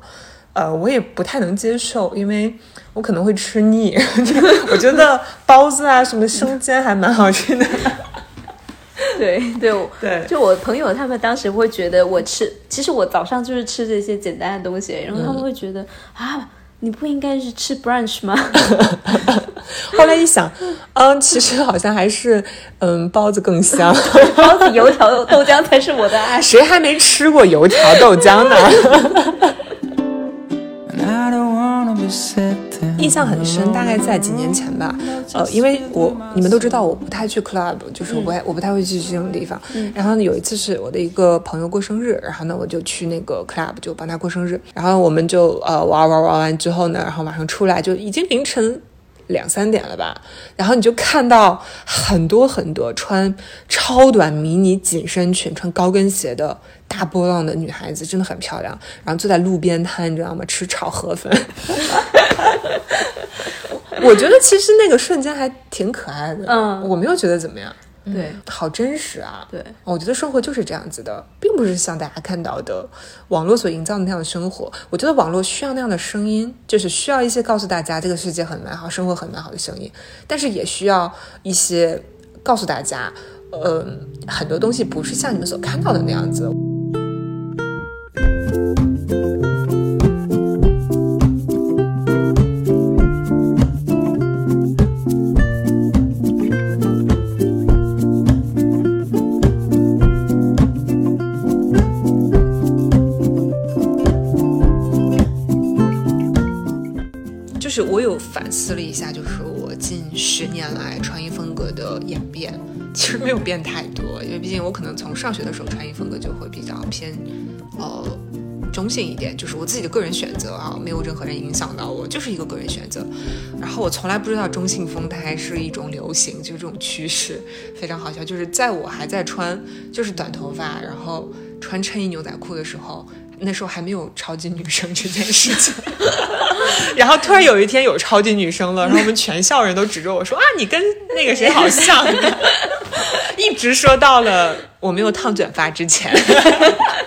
[0.56, 2.53] 呃，我也不太能接受，因为
[2.93, 3.93] 我可能会吃腻。
[4.72, 7.66] 我觉得包子啊，什么生煎还蛮好吃的。
[9.20, 16.47] 对 对对，就我朋友他们当时会觉得我吃，其实我早上就是吃这些简单的东西，然后他们会觉得啊，
[16.80, 18.34] 你不应该是吃 brunch 吗？
[19.97, 20.49] 后来一想，
[20.93, 22.41] 嗯，其实好像还是
[22.80, 23.93] 嗯包子更香，
[24.38, 26.41] 包子、油条、豆浆才是我的爱。
[26.41, 29.53] 谁还没吃过油条豆浆呢？
[32.98, 34.93] 印象很深，大概在几年前吧。
[35.34, 39.60] 呃，因为我你们都知道，我不太去 club，就是我不我不太会去这种地方。
[39.93, 44.60] 然后呢，有一次是我的一个朋友过生日，然后呢，我就去那个 club 就帮他过生日。
[44.74, 48.82] 然后我们就呃玩玩玩完之后呢，然后马上出来，就已经凌晨。
[49.28, 50.22] 两三点了吧，
[50.56, 53.36] 然后你就看到很多很多穿
[53.68, 56.58] 超短迷你紧身裙、穿高跟鞋的
[56.88, 58.78] 大波浪的女孩子，真的很漂亮。
[59.04, 60.46] 然后坐在路边摊，你知道吗？
[60.46, 61.32] 吃炒河粉。
[64.02, 66.46] 我觉得其实那个瞬间还挺可爱的。
[66.48, 67.74] 嗯，我没有觉得怎么样。
[68.06, 69.47] 对，好真实啊！
[69.49, 72.88] 对，我觉得生活就是这样子的，并不是像大家看到的
[73.30, 74.72] 网络所营造的那样的生活。
[74.91, 79.91] 我觉得网络需要那样的声音，就是需要一些告诉大家这个世界很美好、生活很美好的声音，
[80.28, 81.99] 但是也需要一些
[82.43, 83.12] 告诉大家，
[83.51, 86.47] 嗯，很多东西不是像你们所看到的那样子。
[107.76, 112.58] 就是我有反思了一下，就是我近十年来穿衣风格的演变，
[112.94, 117.14] 其实没有变太多，因为毕竟我可能从上学的时候穿衣风格就会比较偏，
[117.78, 118.18] 呃，
[118.72, 123.06] 中性一点，就是我自己的个人选择啊，没有任何人影响到我，就是一个个人选择。
[123.60, 127.42] 然后我从来不知道中性风它还是一种流行，就是这种趋势，
[127.76, 128.24] 非常好笑。
[128.24, 129.62] 就是在我还在穿
[129.92, 133.06] 就是短头发，然后穿衬衣牛仔裤的时候。
[133.40, 135.74] 那时候还没有超级女生这件事情，
[136.96, 140.82] 然后突然有一天有超级女生了，然后我们全校人都指着我说啊，你跟
[141.16, 142.06] 那个谁好像，
[143.38, 146.12] 一直说到了我没有烫卷发之前，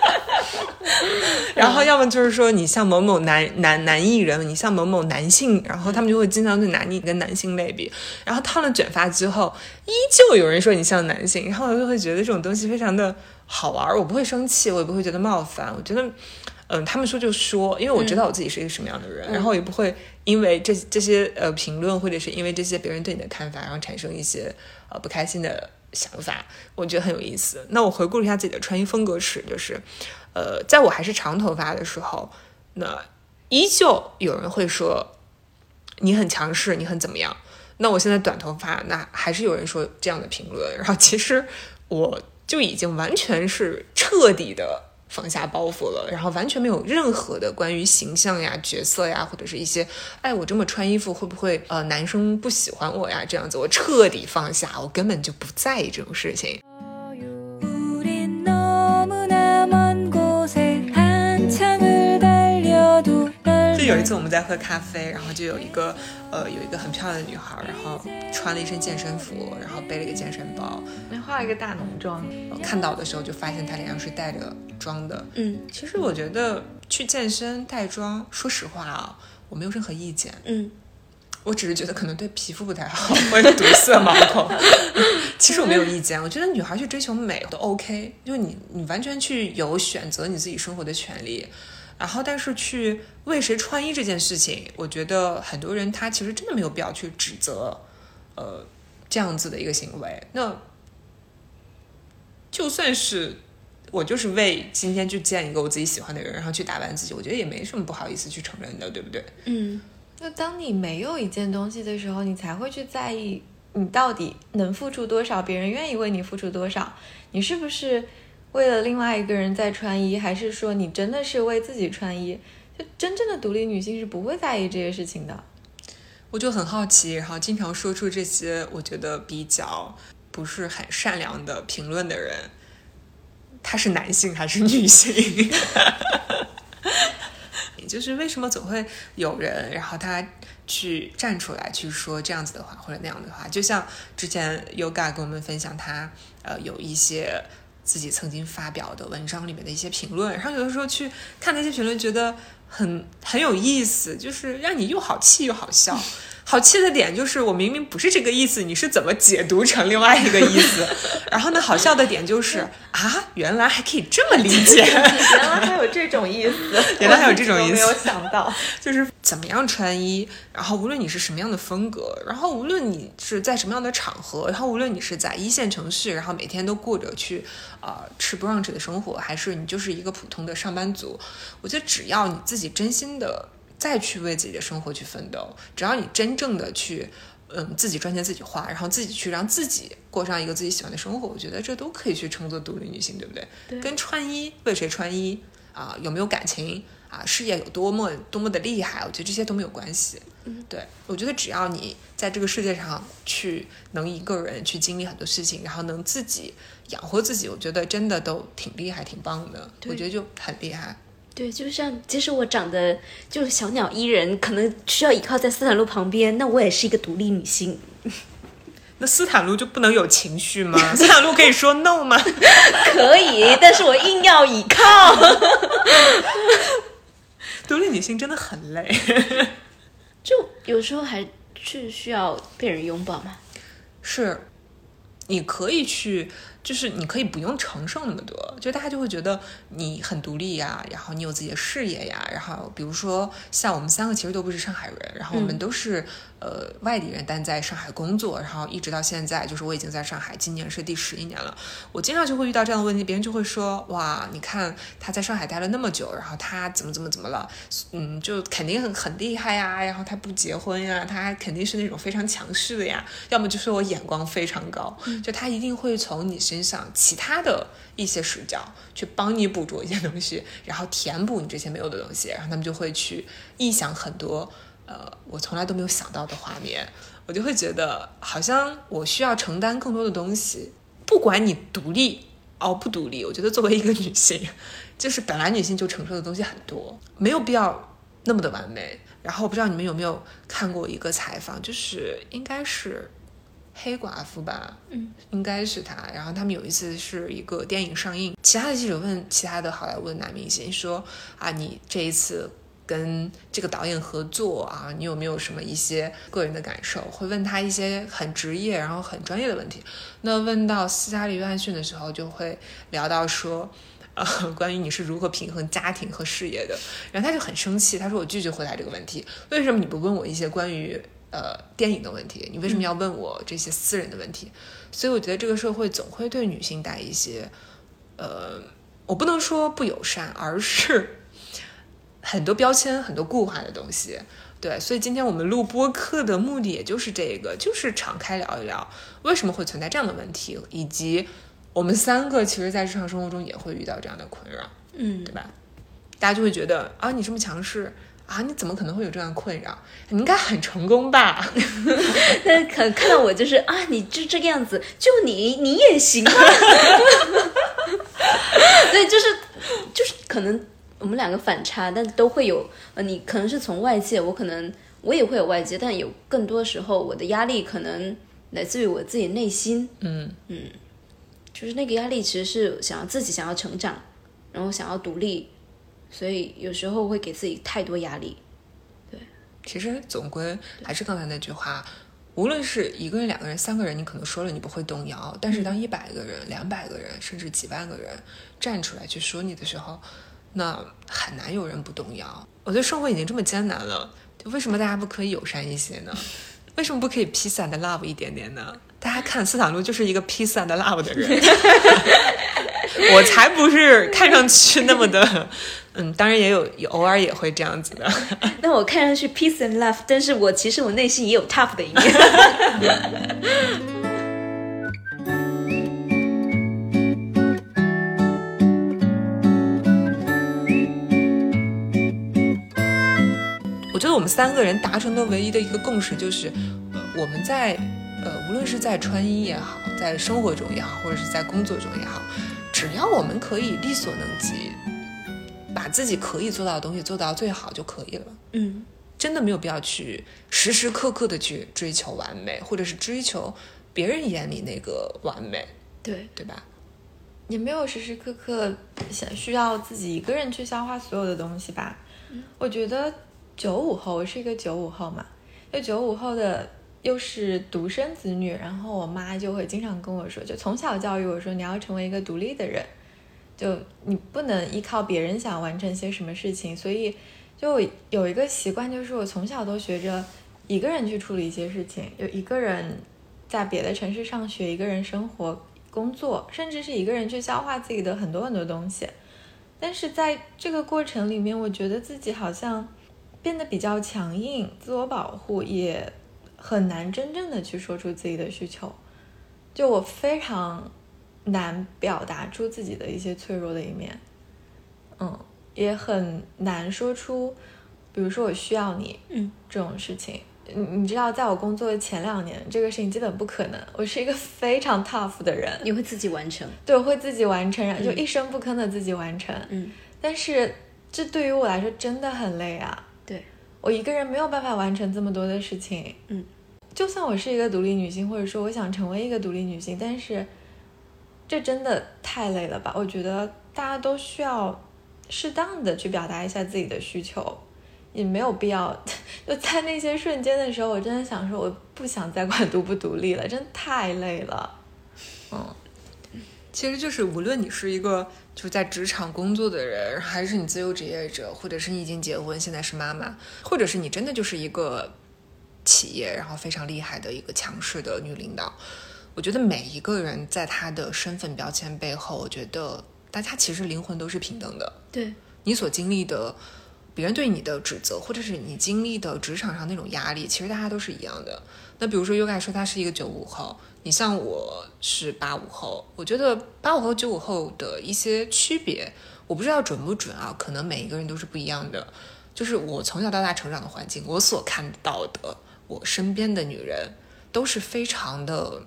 [1.55, 7.91] 然后要么就是说你像某某男男男艺人，你像某某男性，然后他们就会经常对拿你跟男性类比，
[8.23, 9.53] 然后烫了卷发之后，
[9.85, 13.15] 依旧有人说你像男性，然后我就会觉得这种东西非常的。
[13.51, 15.73] 好玩，我不会生气，我也不会觉得冒犯。
[15.75, 16.07] 我觉得，
[16.67, 24.53] 嗯，他们说就说，因为我知道我自己是一个什么样的人，然后也不会因为这这些呃评论，或者是因为这些别人对你的看法，然后产生一些
[24.89, 26.45] 呃不开心的想法。
[26.75, 27.65] 我觉得很有意思。
[27.69, 29.81] 那我回顾了一下自己的穿衣风格史，就是，
[30.33, 32.31] 呃，在我还是长头发的时候，
[32.75, 33.03] 那
[33.49, 35.15] 依旧有人会说
[35.97, 37.35] 你很强势，你很怎么样。
[37.77, 40.77] 那我现在短头发，那还是有人说这样的评论。
[40.77, 41.43] 然后其实
[41.87, 42.21] 我。
[42.49, 49.87] 就已经完全是彻底的放下包袱了，然后完全没有任何的关于形象呀、角色呀，或者是一些，
[50.21, 53.23] 哎，我这么穿衣服会不会呃男生不喜欢我呀？
[53.23, 56.59] 这样子，我彻底放下，我根本就不在意这种事情。
[63.89, 65.95] 有一次我们在喝咖啡，然后就有一个
[66.31, 67.99] 呃有一个很漂亮的女孩，然后
[68.31, 72.23] 穿了一身健身服，然后背了一个健身包，那化了一个大浓妆，
[72.61, 75.25] 看到的时候就发现她脸上是带着妆的。
[75.33, 79.17] 嗯其实我觉得去健身带妆，说实话啊，
[79.49, 80.33] 我没有任何意见。
[80.45, 80.69] 嗯，
[81.43, 84.49] 我只是觉得可能对皮肤不太好，会堵塞毛孔。
[85.39, 91.47] 其实我没有意见，我觉得女孩去追求美都 OK，就你你完全去有选择你自己生活的权利。
[91.99, 97.77] 然后，但是去为谁穿衣这件事情，我觉得很多人他其实真的没有必要去指责，
[98.35, 98.65] 呃，
[99.09, 100.23] 这样子的一个行为。
[100.31, 100.57] 那
[102.49, 103.35] 就算是
[103.91, 109.23] 我就是为今天去见一个我自己喜欢的人，然后去打扮自己，我觉得也没什么不好意思去承认的，对不对？
[109.43, 109.81] 嗯，
[110.19, 113.43] 那当你没有一件东西的时候，你才会去在意
[113.73, 116.93] 你到底能付出多少，别人愿意为你付出多少，
[117.31, 118.07] 你是不是
[118.51, 122.39] 为了另外一个人在穿衣，还是说你真的是为自己穿衣？
[122.77, 125.43] 就真正的独立女性是不会在意这些事情的。
[126.31, 129.97] 我就很好奇，然后经常说出这些我觉得比较
[130.31, 132.49] 不是很善良的评论的人，
[133.61, 135.13] 他是男性还是女性？
[137.87, 138.85] 就是为什么总会
[139.15, 140.23] 有人，然后他
[140.67, 143.47] 去站出来去说这样子的话或者那样的话？
[143.47, 143.83] 就像
[144.15, 146.11] 之前 Yoga 跟我们分享他
[146.43, 147.43] 呃有一些
[147.89, 151.09] 自己曾经发表的文章里面的一些评论，然后有的时候去
[151.39, 152.35] 看那些评论，觉得
[152.67, 155.99] 很很有意思，就是让你又好气又好笑。
[156.49, 160.83] 好气的点就是我明明不是这个意思，你是怎么解读成另外一个意思？
[161.29, 164.77] 然后呢，好笑的点就是啊，原来还可以这么理解。
[164.81, 168.51] 原来还有这种意思， 原来还有这种意思没有想到。
[168.81, 177.45] 就是怎么样穿衣，然后无论你是什么样的风格，然后无论你是在什么样的场合，然后无论你是在一线城市，然后每天都过着去
[177.79, 181.19] 呃吃 brunch 的生活，还是你就是一个普通的上班族，
[181.61, 183.47] 我觉得只要你自己真心的
[183.79, 187.09] 再去为自己的生活去奋斗，只要你真正的去。
[187.51, 193.47] 嗯，自己赚钱自己花，然后自己去让自己过上一个自己喜欢的生活，我觉得这都可以去称作独立女性，对不对？
[193.67, 195.41] 对跟穿衣为谁穿衣
[195.73, 200.21] 啊、有没有感情啊，事业有多么多么的厉害，我觉得这些都没有关系。
[200.43, 206.53] 嗯，对，我觉得只要你在这个世界上去能一个人去经历很多事情，然后能自己
[206.89, 209.67] 养活自己，我觉得真的都挺厉害、挺棒的。
[209.79, 210.95] 对我觉得就很厉害。
[211.39, 217.79] 对，就像即使我长得就是小鸟依人，可能需要依靠在斯坦路旁边，那我也是一个独立女性。
[218.99, 220.77] 那斯坦路就不能有情绪吗？
[220.93, 222.17] 斯坦路可以说 no 吗？
[222.91, 225.15] 可以，但是我硬要倚靠。
[227.65, 228.93] 独立女性真的很累。
[230.21, 231.25] 就有时候还
[231.57, 233.37] 是需要被人拥抱吗。
[234.01, 234.41] 是，
[235.27, 236.29] 你可以去，
[236.63, 239.39] 就是你可以不用承受那么多，就大家就会觉得
[239.69, 246.05] 你很独立呀，然后你有自己的事业呀，然后比如说像我们三个其实都不是上海人，然后我们都是、
[246.39, 251.55] 呃外地人，但在上海工作，然后一直到现在，就是我已经在上海，今年是第十一年了。
[251.91, 257.49] 我经常就会遇到这样的问题，别人就会说哇，你看他在上海待了那么久，然后他怎么怎么怎么了，
[257.91, 268.63] 嗯，就肯定很很厉害呀，然后他不结婚呀，他肯定是那种非常强势的呀，要么就是我眼光非常高，就他一定会从你身上其他的一些视角
[268.95, 273.23] 去帮你捕捉一些东西，然后填补你这些没有的东西，然后他们就会去
[273.59, 274.51] 臆想很多
[274.87, 276.87] 呃我从来都没有想到的画面，
[277.27, 280.71] 我就会觉得好像我需要承担更多的东西，
[281.05, 282.25] 不管你独立
[282.57, 284.49] 哦不独立，我觉得作为一个女性，
[284.97, 287.95] 就是本来女性就承受的东西很多，没有必要
[288.25, 288.99] 那么的完美。
[289.21, 293.11] 然后我不知道你们有没有看过一个采访，就是应该是
[293.81, 295.95] 黑寡妇吧，嗯，应该是她。
[296.13, 301.03] 然后他们有一次是一个电影上映，其他的记者问其他的好莱坞的男明星说
[301.37, 302.49] 啊，你这一次
[302.85, 307.01] 跟这个导演合作啊，你有没有什么一些个人的感受？
[307.11, 309.83] 会问他一些很职业然后很专业的问题。
[310.21, 312.57] 那问到斯嘉丽·约翰逊的时候，就会
[312.91, 313.69] 聊到说。
[314.15, 316.77] 呃，关于你是如何平衡家庭和事业的，
[317.09, 321.01] 然后他就很生气，他说我拒绝回答这个问题，为什么你不问我一些关于
[321.31, 322.49] 呃电影的问题？
[322.51, 324.51] 你为什么要问我这些私人的问题？
[324.91, 327.49] 所以我觉得这个社会总会对女性带一些，
[328.17, 328.61] 呃，
[329.05, 331.19] 我不能说不友善，而是
[332.21, 334.19] 很多标签、很多固化的东西。
[334.61, 338.85] 对，所以今天我们录播课的目的也就是这个，就是敞开聊一聊
[339.23, 341.29] 为什么会存在这样的问题，以及
[341.71, 345.49] 我们三个其实在日常生活中也会遇到这样的困扰，嗯对，吧？
[346.19, 347.95] 大家就会觉得啊，你这么强势
[348.29, 349.75] 啊，你怎么可能会有这样的困扰？
[350.09, 351.51] 你应该很成功吧？
[352.45, 356.31] 但可能看到我就是啊，你就这个样子，就你你也行啊。
[358.91, 359.25] 对，就是
[359.95, 360.63] 就是可能
[360.99, 364.71] 我们两个反差，但都会有呃，你可能是从外界，我可能
[365.01, 368.15] 我也会有外界，但有更多时候我的压力可能
[368.51, 370.61] 来自于我自己内心，嗯嗯
[371.51, 373.99] 就是那个压力其实是想要自己想要成长，
[374.51, 375.49] 然后想要独立，
[376.09, 378.37] 所以有时候会给自己太多压力。
[379.11, 379.19] 对
[379.65, 381.85] 其实总归还是刚才那句话，
[382.35, 388.11] 无论是一个人、两个人、三个人，你可能说了你不会动摇，但是当一百个人、两百个人，甚至几万个人
[388.59, 390.01] 站出来去说你的时候，
[390.53, 392.47] 那很难有人不动摇。
[392.63, 396.15] 我觉得生活已经这么艰难了，就为什么大家不可以友善一些呢？
[396.75, 398.73] 为什么不可以 peace and love 一点点呢？
[398.99, 401.29] 大家看斯坦路就是一个 peace and love 的人，
[403.15, 405.49] 我才不是看上去那么的，
[405.93, 408.11] 嗯，当然也有偶尔也会这样子的。
[408.61, 412.03] 那我看上去 peace and love，但是我其实我内心也有 tough 的一面。
[423.93, 426.51] 我觉得我们三个人达成的唯一的一个共识就是，
[426.93, 427.77] 呃，我们在
[428.23, 432.21] 呃，无论是在穿衣也好，在生活中也好，或者是在工作中也好，
[432.79, 434.71] 只要我们可以力所能及，
[435.75, 438.25] 把自己可以做到的东西做到最好就可以了。
[438.53, 438.85] 嗯，
[439.17, 443.53] 真的没有必要去时时刻刻的去追求完美，或者是追求
[443.93, 445.67] 别人眼里那个完美，
[446.01, 446.63] 对，对吧？
[447.49, 448.73] 也没有时时刻刻
[449.11, 451.97] 想需要自己一个人去消化所有的东西吧。
[452.57, 453.13] 我觉得
[453.57, 455.25] 九五后，我是一个九五后嘛，
[455.73, 456.69] 就九五后的
[457.01, 462.85] 又是独生子女，然后我妈就会经常跟我说，就从小教育我说你要成为一个独立的人，
[463.55, 467.15] 就你不能依靠别人想完成些什么事情，所以
[467.57, 467.79] 就
[468.09, 470.23] 有一个习惯，就是我从小都学着
[470.67, 472.97] 一个人去处理一些事情，就一个人
[473.47, 479.07] 在别的城市上学，一个人生活、工作，甚至是一个人去消化自己的很多很多东西。
[479.79, 482.85] 但是在这个过程里面，我觉得自己好像
[483.41, 486.11] 变得比较强硬，自我保护也
[486.59, 488.93] 很难真正的去说出自己的需求。
[489.73, 490.91] 就我非常
[491.45, 494.19] 难表达出自己的一些脆弱的一面，
[495.19, 495.39] 嗯，
[495.73, 497.55] 也很难说出，
[498.11, 500.41] 比如说我需要你，嗯，这种事情。
[500.71, 503.79] 你你知道，在我工作的前两年，这个事情基本不可能。
[503.93, 506.67] 我是一个非常 tough 的人，你会自己完成。
[506.85, 509.55] 对，我会自己完成，然后就一声不吭的自己完成。
[509.69, 509.89] 嗯，
[510.21, 510.75] 但是
[511.11, 513.07] 这对于我来说真的很累啊。
[513.81, 516.15] 对，我一个人没有办法完成这么多的事情。
[516.27, 516.43] 嗯，
[516.93, 520.45] 就算我是一个独立女性，或者说我想成为一个独立女性，但是
[521.47, 522.93] 这真的太累了吧？
[522.95, 524.79] 我觉得大家都需要
[525.29, 527.57] 适当的去表达一下自己的需求，
[528.13, 528.95] 也没有必要
[529.47, 534.79] 就在那些瞬间的时候，我真的想说，我不想再管独不独立了，真太累了。
[535.51, 535.65] 嗯。
[536.71, 545.13] 其实就是无论你是一个就是在职场工作的人，还是你自由职业者，或者是你已经结婚现在是妈妈，或者是你真的就是一个
[545.85, 548.73] 企业然后非常厉害的一个强势的女领导，
[549.33, 553.01] 我觉得每一个人在他的身份标签背后，我觉得
[553.31, 554.91] 大家其实灵魂都是平等的。
[555.09, 555.33] 对，
[555.63, 556.53] 你所经历的
[557.15, 561.63] 别人对你的指责，或者是你经历的职场上那种压力，其实大家都是一样的。
[561.99, 569.11] 那比如说 Yoga 说他是一个九五后，你像我是八五后，我觉得八五后、九五后的一些区别，
[569.45, 572.07] 我不知道准不准啊，可能每一个人都是不一样的。
[572.55, 577.13] 就是我从小到大成长的环境，我所看到的，我身边的女人
[577.51, 578.83] 都是非常的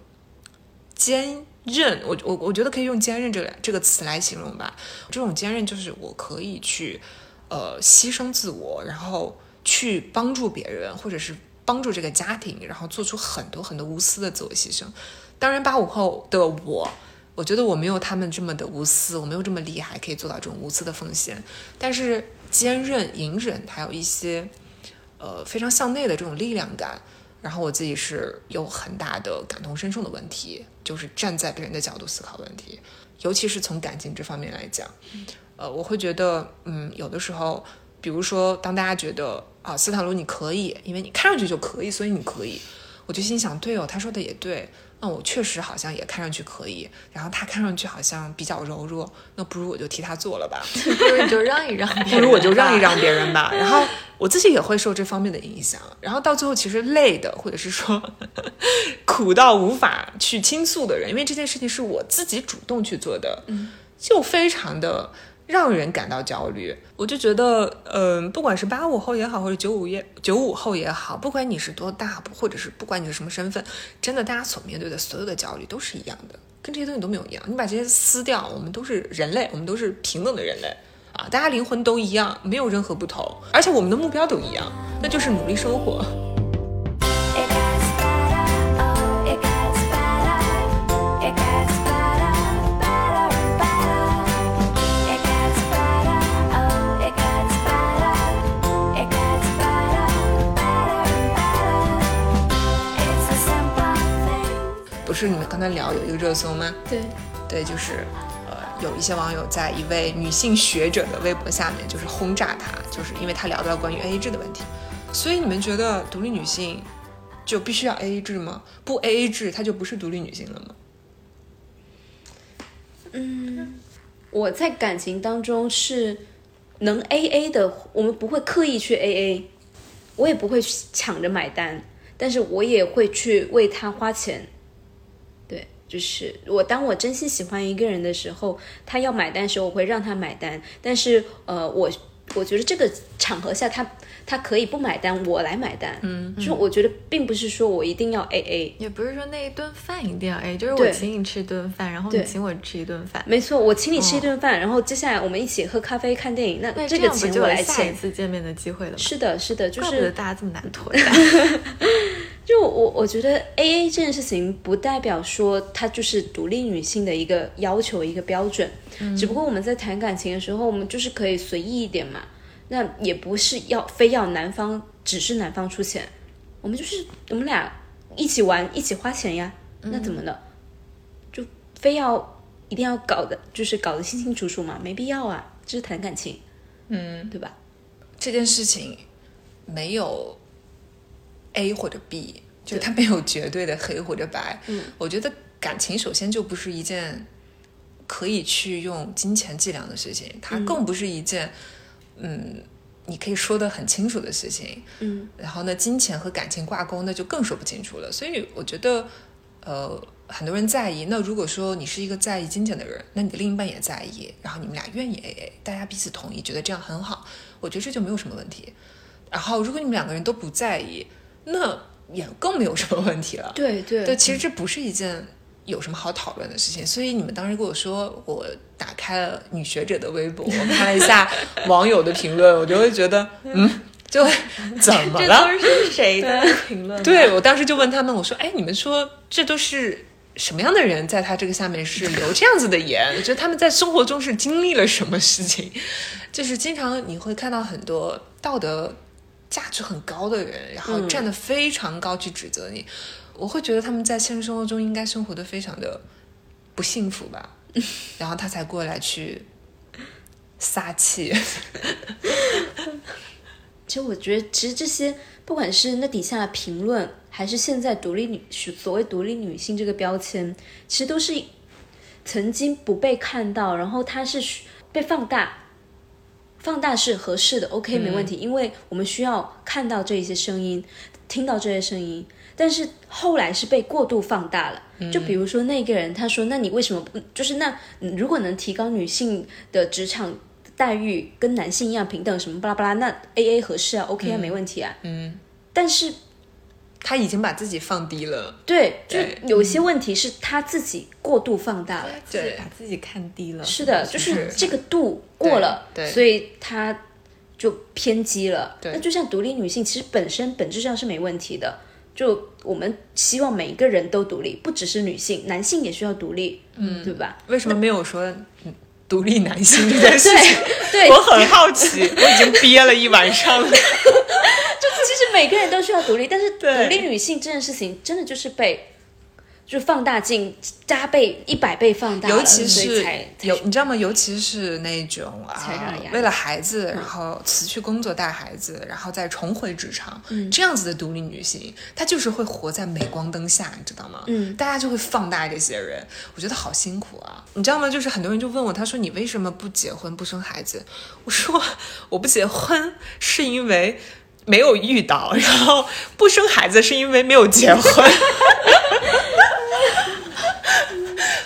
[0.94, 2.02] 坚韧。
[2.04, 4.76] 我我我觉得可以用坚韧这个这个词来形容吧。
[5.10, 7.00] 这种坚韧就是我可以去
[7.48, 11.34] 呃牺牲自我，然后去帮助别人，或者是
[11.64, 14.84] 帮助这个家庭，然后做出很多很多无私的自我牺牲。
[15.38, 16.88] 当然，八五后的我，
[17.34, 21.42] 我觉得我没有他们这么的无私，我没有这么厉害，可以做到这种无私的奉献。
[21.78, 24.48] 但是坚韧、隐忍，还有一些
[25.18, 27.00] 呃非常向内的这种力量感。
[27.40, 32.78] 然后我自己是有很大的感同身受的问题，就是站在别人的角度思考问题，
[33.22, 34.88] 尤其是从感情这方面来讲，
[35.56, 37.64] 呃，我会觉得，嗯，有的时候，
[38.03, 42.61] 比如说当大家觉得啊，斯坦卢你可以，因为你看上去就可以，所以你可以，
[43.07, 44.68] 我就心想，对哦，他说的也对，
[45.00, 50.61] 那我确实好像也看上去可以，然后他看上去好像比较柔弱，那不如我就替他做了吧，
[50.98, 53.53] 不如你就让一让别人吧，不如我就让一让别人吧。
[53.55, 53.84] 然后
[54.18, 58.03] 我自己也会受这方面的影响，然后到最后其实累的，或者是说
[59.07, 65.11] 苦到无法去倾诉的人，因为这件事情是我自己主动去做的，嗯，就非常的
[65.53, 66.74] 让人感到焦虑。
[66.96, 73.62] 我就觉得，嗯、不管是八五后也好，或者九五也九五后也好，不管你是多大，或者是不管你是什么身份，
[74.00, 77.42] 真的大家所面对的所有的焦虑都是一样的，跟这些东西都没有一样。
[77.46, 80.74] 你把这些撕掉，我们都是人类，我们都是平等的人类。
[81.12, 83.22] 啊，大家灵魂都一样，没有任何不同，
[83.53, 84.72] 而且我们的目标都一样，
[85.03, 86.32] 那就是努力生活。
[105.12, 106.74] 不是你们刚才聊有一个热搜吗？
[106.88, 107.02] 对，
[107.46, 108.06] 对，就是
[108.48, 114.62] 呃，有一些网友在一位女性学者的微博下面就是轰炸她，就是因为她聊到关于 AA 制的问题。
[115.12, 116.82] 所以你们觉得独立女性
[117.44, 118.62] 就必须要 AA 制吗？
[118.86, 120.74] 不 AA 制，她就不是独立女性了吗？
[123.12, 123.74] 嗯
[124.30, 126.16] 我在感情当中是
[126.78, 129.50] 能 A A 的，我们不会刻意去 A A，
[130.16, 130.58] 我也不会
[130.90, 131.84] 抢着买单，
[132.16, 134.48] 但是我也会去为他花钱。
[135.93, 140.62] 就是我当我真心喜欢一个人的时候，他要买单的时候，我会让他买单。
[140.80, 141.90] 但是呃，我
[142.34, 143.84] 我觉得这个场合下他
[144.38, 145.98] 可以不买单，我来买单。
[146.02, 148.74] 嗯，就是我觉得并不是说我一定要 A A。
[148.78, 153.22] 也不是说那一顿饭一定要 A，就是我请你吃一顿饭，然后你请我吃一顿饭。
[153.26, 157.74] 没错，我请你吃一顿饭，然后接下来我们一起喝咖啡、看电影，那那这个钱我来欠。
[157.74, 158.96] 下一次见面的机会了？
[158.96, 161.60] 是的，是的，就是大家这么难脱单。
[162.44, 168.68] 就我我觉得 A A 这件事情不代表说它就是独立女性的一个要求一个标准，
[169.16, 172.20] 只不过我们在谈感情的时候，我们就是可以随意一点嘛，
[172.72, 176.08] 那也不是要非要男方只是男方出钱，
[176.62, 177.70] 我们就是我们俩
[178.16, 179.52] 一起玩一起花钱呀，
[179.82, 180.42] 那怎么了？
[181.30, 181.44] 就
[181.78, 186.40] 非要一定要搞的，就是搞得清清楚楚嘛，没必要啊，这是谈感情，
[186.88, 187.54] 嗯，对吧？
[188.18, 188.96] 这件事情
[189.66, 190.38] 没有
[191.52, 194.58] A 或者 B，就是它没有绝对的黑或者白。
[194.68, 197.26] 嗯，我觉得感情首先就不是一件
[198.06, 201.52] 可以去用金钱计量的事情，它更不是一件嗯
[203.06, 204.82] 你可以说的很清楚的事情。
[205.00, 208.10] 嗯，然后呢，金钱和感情挂钩，那就更说不清楚了。
[208.12, 209.06] 所以我觉得，
[209.64, 211.06] 呃，很多人在意。
[211.06, 217.26] 那如果说你是一个在意金钱的人，那你的另一半也在意，然后你们俩愿意 AA，大家彼此同意，觉得这样很好，
[217.60, 218.72] 我觉得这就没有什么问题。
[219.30, 221.06] 然后，如果你们两个人都不在意，
[221.44, 221.76] 那
[222.12, 223.50] 也更没有什么问题了。
[223.54, 225.26] 对对对，其实这不是一件
[225.64, 226.86] 有什么好讨论的事情。
[226.86, 228.46] 所以你们当时跟我说，我
[228.76, 231.30] 打开了女学者的微博，我看了一下
[231.66, 234.26] 网友的评论，我就会觉得，嗯，就
[234.80, 235.40] 怎么了这了？
[235.40, 237.02] 都是谁的评论？
[237.02, 240.06] 对，我当时就问他们，我说：“哎，你们说这都是
[240.36, 243.14] 什么样的人在他这个下面是留这样子的言？
[243.22, 245.70] 就他们在生活中是经历了什么事情？
[246.32, 248.94] 就是经常你会看到很多道德
[249.50, 252.84] 价值很高的人，然后站得非常高去指责你，
[253.35, 256.01] 我会觉得他们在现实生活中应该生活的非常的
[256.74, 257.57] 不幸福吧，
[258.18, 259.43] 然后他才过来去
[260.59, 261.33] 撒气。
[263.87, 265.14] 其实我觉得，其实这些
[265.45, 270.55] 不管是那底下的评论，还是现在独立女所谓独立女性这个标签，
[270.89, 271.43] 其实都是
[272.24, 274.62] 曾经不被看到，然后它是
[274.93, 275.59] 被放大，
[276.59, 280.83] 放大是合适的，OK 没问题，因为我们需要看到这一些声音，
[281.28, 282.24] 听到这些声音，
[282.57, 284.82] 但是后来是被过度放大了。
[285.11, 287.18] 就比如说那个人，他说：“那你为什么不？
[287.34, 290.32] 就是那嗯如果能提高女性的职场
[290.76, 294.96] 待遇跟男性一样平等，什么巴拉巴拉，那 A A 合适啊，OK 啊，没问题啊。
[295.03, 295.36] 嗯，
[295.72, 296.12] 但是
[297.00, 298.55] 他已经把自己放低了。
[298.64, 302.11] 对，就有些问题是他自己过度放大了。
[302.30, 303.64] 对把自己看低了。
[303.64, 306.96] 是的，就是这个度过了，对对所以他
[307.59, 308.76] 就偏激了。
[308.80, 311.76] 对那就像独立女性，其实本身本质上是没问题的。
[312.14, 317.38] 就我们希望每一个人都独立，不只是女性，男性也需要独立，嗯，对吧？
[317.46, 318.22] 为什么没有说
[318.64, 318.74] 嗯
[319.08, 320.56] 独立男性这件事情？
[320.90, 323.68] 对，我很好奇，我已经憋了一晚上了。
[323.70, 328.91] 就其实每个人都需要独立，但是独立女性这件事情真的就是被
[329.72, 330.54] 就放大镜
[330.86, 333.02] 加倍、一百倍放大，尤其是
[333.40, 333.96] 有，你知道吗？
[333.96, 335.56] 尤其是那种啊
[336.12, 340.20] 为了孩子，然后辞去工作带孩子，然后再重回职场，
[340.50, 344.24] 这样子的独立女性，她就是会活在镁光灯下，你知道吗？
[344.26, 347.42] 嗯大家就会放大这些人，我觉得好辛苦啊！
[347.54, 347.88] 你知道吗？
[347.88, 350.84] 就是很多人就问我，他说你为什么不结婚不生孩子？
[351.24, 351.58] 我说
[352.10, 353.98] 我不结婚是因为。
[354.44, 358.10] 没有遇到，然后不生孩子是因为没有结婚。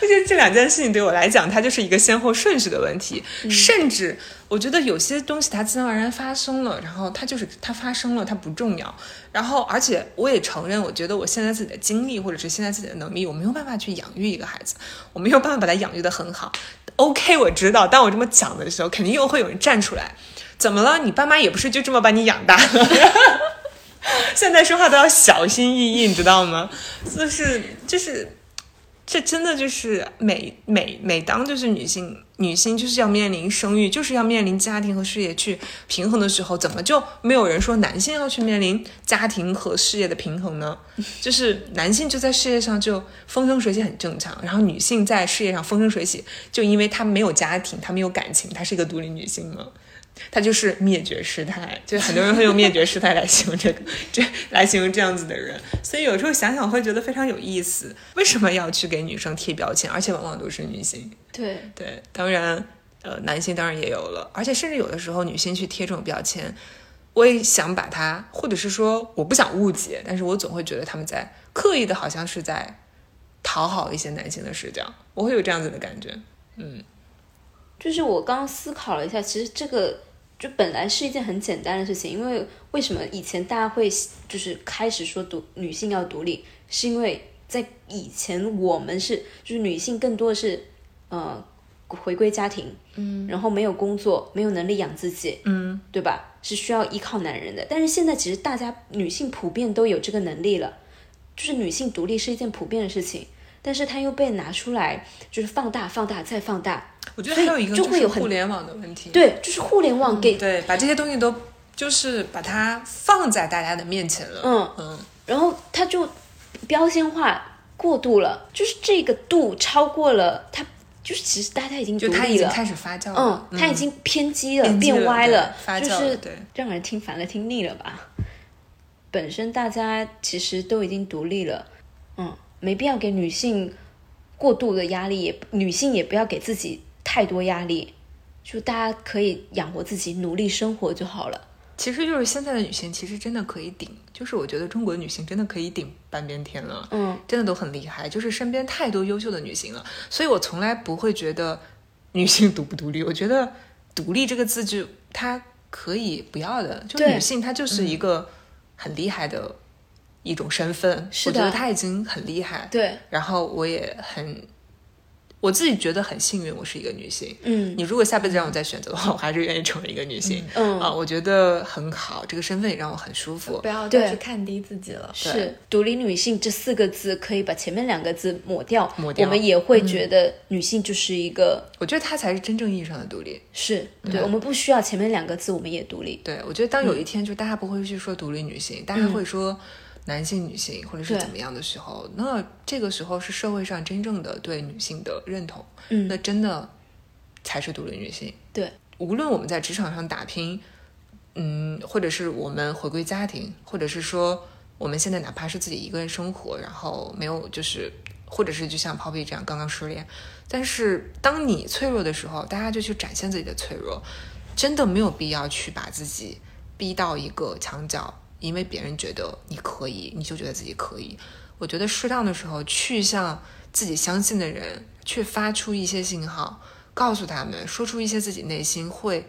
[0.07, 3.23] 而且这两件事情对我来讲，它就是一个先后顺序的问题。
[3.51, 8.95] 甚至我觉得有些东西它自然而然发生了，然后它就是它发生了，它不重要。
[9.33, 14.77] 然后，而且我也承认，我觉得我现在自己的精力或者是现在自己的能力，我没有办法去养育一个孩子，
[15.13, 16.53] 我没有办法把他养育的很好。
[16.95, 17.89] OK，我知道。
[17.89, 20.15] 当我这么讲的时候，肯定又会有人站出来，
[20.57, 21.01] 怎么了？
[21.03, 22.87] 你爸妈也不是就这么把你养大的。
[24.37, 26.71] 现在说话都要小心翼翼，你知道吗？
[27.17, 28.36] 就是就是，
[29.07, 40.77] 这真的就是每每每当就是女性女性就是要面临生育，就是要面临家庭和事业去平衡的时候，怎么就没有人说男性要去面临家庭和事业的平衡呢？
[41.23, 49.69] 就是男性就在事业上就风生水起很正常，然后女性在事业上风生水起，就因为她没有家庭，她没有感情，她是一个独立女性嘛。
[50.31, 53.81] 她就是灭绝师太，就很多人会用灭绝师太来形容这个，
[54.13, 55.61] 这来形容这样子的人。
[55.83, 61.11] 所以有时候想想会觉得非常有意思，为什么要去给女生贴标签，而且往往都是女性？
[61.33, 62.67] 对，对，当然，
[63.03, 66.55] 呃，男性当然也有了，而且甚至有的时候女性去贴这种标签，
[67.13, 72.81] 我也想把它，或者是说我不想误解，但是我总会觉得他们在刻意的，好像是在
[73.43, 76.19] 讨好一些男性的视角，我会有这样子的感觉。
[77.79, 79.99] 就是我刚刚思考了一下，其实这个
[80.39, 83.89] 就本来是一件很简单的事情，因为为什么以前大家会
[84.29, 90.65] 就是开始说独女性要独立，是因为在以前我们是就是女性更多的是
[91.09, 91.45] 呃
[91.89, 96.35] 回归家庭，嗯，然后没有工作，没有能力养自己，嗯，对吧？
[96.43, 97.67] 是需要依靠男人的。
[97.69, 100.79] 但是现在其实大家女性普遍都有这个能力了，
[101.37, 103.27] 就是女性独立是一件普遍的事情。
[103.67, 111.35] 但是它又被拿出来，就是放大、放大再放大，我觉得还有一个是就会有互联网的问题，对，就是互联网给对，把这些东西都
[111.75, 116.09] 就是把它放在大家的面前了，嗯嗯，然后它就
[116.69, 117.43] 标签化
[117.77, 120.65] 过度了，就是这个度超过了它，
[121.03, 126.39] 就是其实大家已经独就它已经开始发酵了，嗯，它已经偏激了，变歪了，发就是酵了对。
[126.55, 127.99] 让人听烦了、听腻了吧。
[129.11, 131.67] 本身大家其实都已经独立了，
[132.17, 133.73] 嗯，没必要给女性
[134.37, 137.95] 过度的压力，也女性也不要给自己太多压力，
[138.43, 141.41] 就大家可以养活自己，努力生活就好了。
[141.77, 151.61] 其实就是现在的女性，其实真的可以顶，就是我觉得中国的女性真的可以顶半边天了，嗯，真的都很厉害，就是身边太多优秀的女性了，所以我从来不会觉得
[152.13, 153.53] 女性独不独立，我觉得
[153.95, 158.31] 独立这个字就它可以不要的，就女性她就是一个
[158.75, 159.55] 很厉害的
[160.27, 164.43] 一种身份，是的我觉得她已经很厉害，对，然后我也很。
[165.39, 167.37] 我自己觉得很幸运，我是一个女性。
[167.43, 170.43] 嗯你如果下辈子让我再选择的话，我还是愿意成为一个女性。
[170.55, 173.69] 嗯啊，我觉得很好，这个身份也让我很舒服不。
[173.69, 175.09] 要对再去看低自己了。
[175.15, 183.41] 是独立女性这四个字可以把前面两个字抹掉，抹掉我们也会觉得女性就是一个、我觉得她才是真正意义上的独立。
[183.53, 186.19] 是对，我们不需要前面两个字，我们也独立。
[186.25, 189.57] 对，我觉得当有一天就大家不会去说独立女性，大家会说
[190.07, 196.69] 男性、女性或者是怎么样的时候，那这个时候是社会上真正的对女性的认同，嗯那真的
[197.45, 198.33] 才是独立女性。
[198.53, 200.61] 对，无论我们在职场上打拼，
[201.35, 204.47] 嗯，或者是我们回归家庭，或者是说
[204.79, 207.93] 我们现在哪怕是自己一个人生活，然后没有就是，
[208.27, 210.07] 或者是就像 Poppy 这样刚刚失恋，
[210.49, 214.03] 但是当你脆弱的时候，大家就去展现自己的脆弱，
[214.55, 216.41] 真的没有必要去把自己
[216.77, 221.19] 逼到一个墙角，因为别人觉得你可以，你就觉得自己可以。
[221.59, 226.61] 我觉得适当的时候去向自己相信的人去发出一些信号，
[226.93, 229.27] 告诉他们，说出一些自己内心会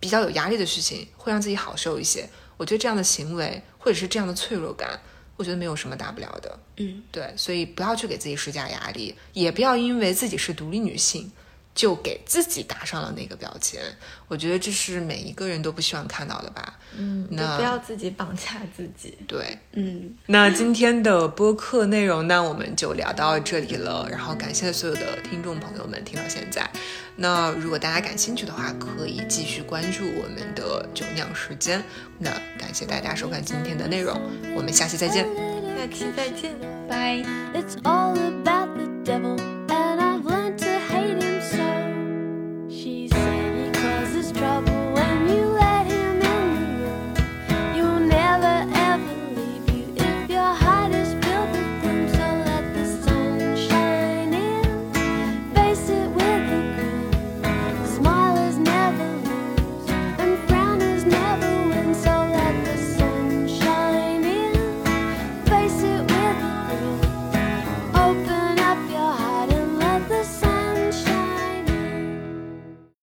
[0.00, 2.28] 比较有压力的事情，会让自己好受一些。
[2.56, 5.00] 我觉得这样的行为或者是这样的脆弱感，
[5.36, 6.58] 我觉得没有什么大不了的。
[6.76, 11.30] 嗯，对，所以不要去给自己施加压力，也不要因为自己是独立女性。
[11.74, 13.82] 就给自己打上了那个标签，
[14.28, 16.78] 我觉得这是每一个人都不希望看到的吧。
[16.96, 19.18] 嗯，那不要自己绑架自己。
[19.26, 24.06] 对，嗯，那今天的播客内容呢，我们就聊到这里了。
[24.08, 26.70] 然后感谢所有的听众朋友们听到现在。
[27.16, 31.82] 那如果大家感兴趣的话，可以继续关注我们的酒酿时间。
[32.18, 34.20] 那感谢大家收看今天的内容，
[34.54, 35.26] 我们下期再见。
[35.76, 36.54] 下期再见。
[36.88, 37.24] 拜。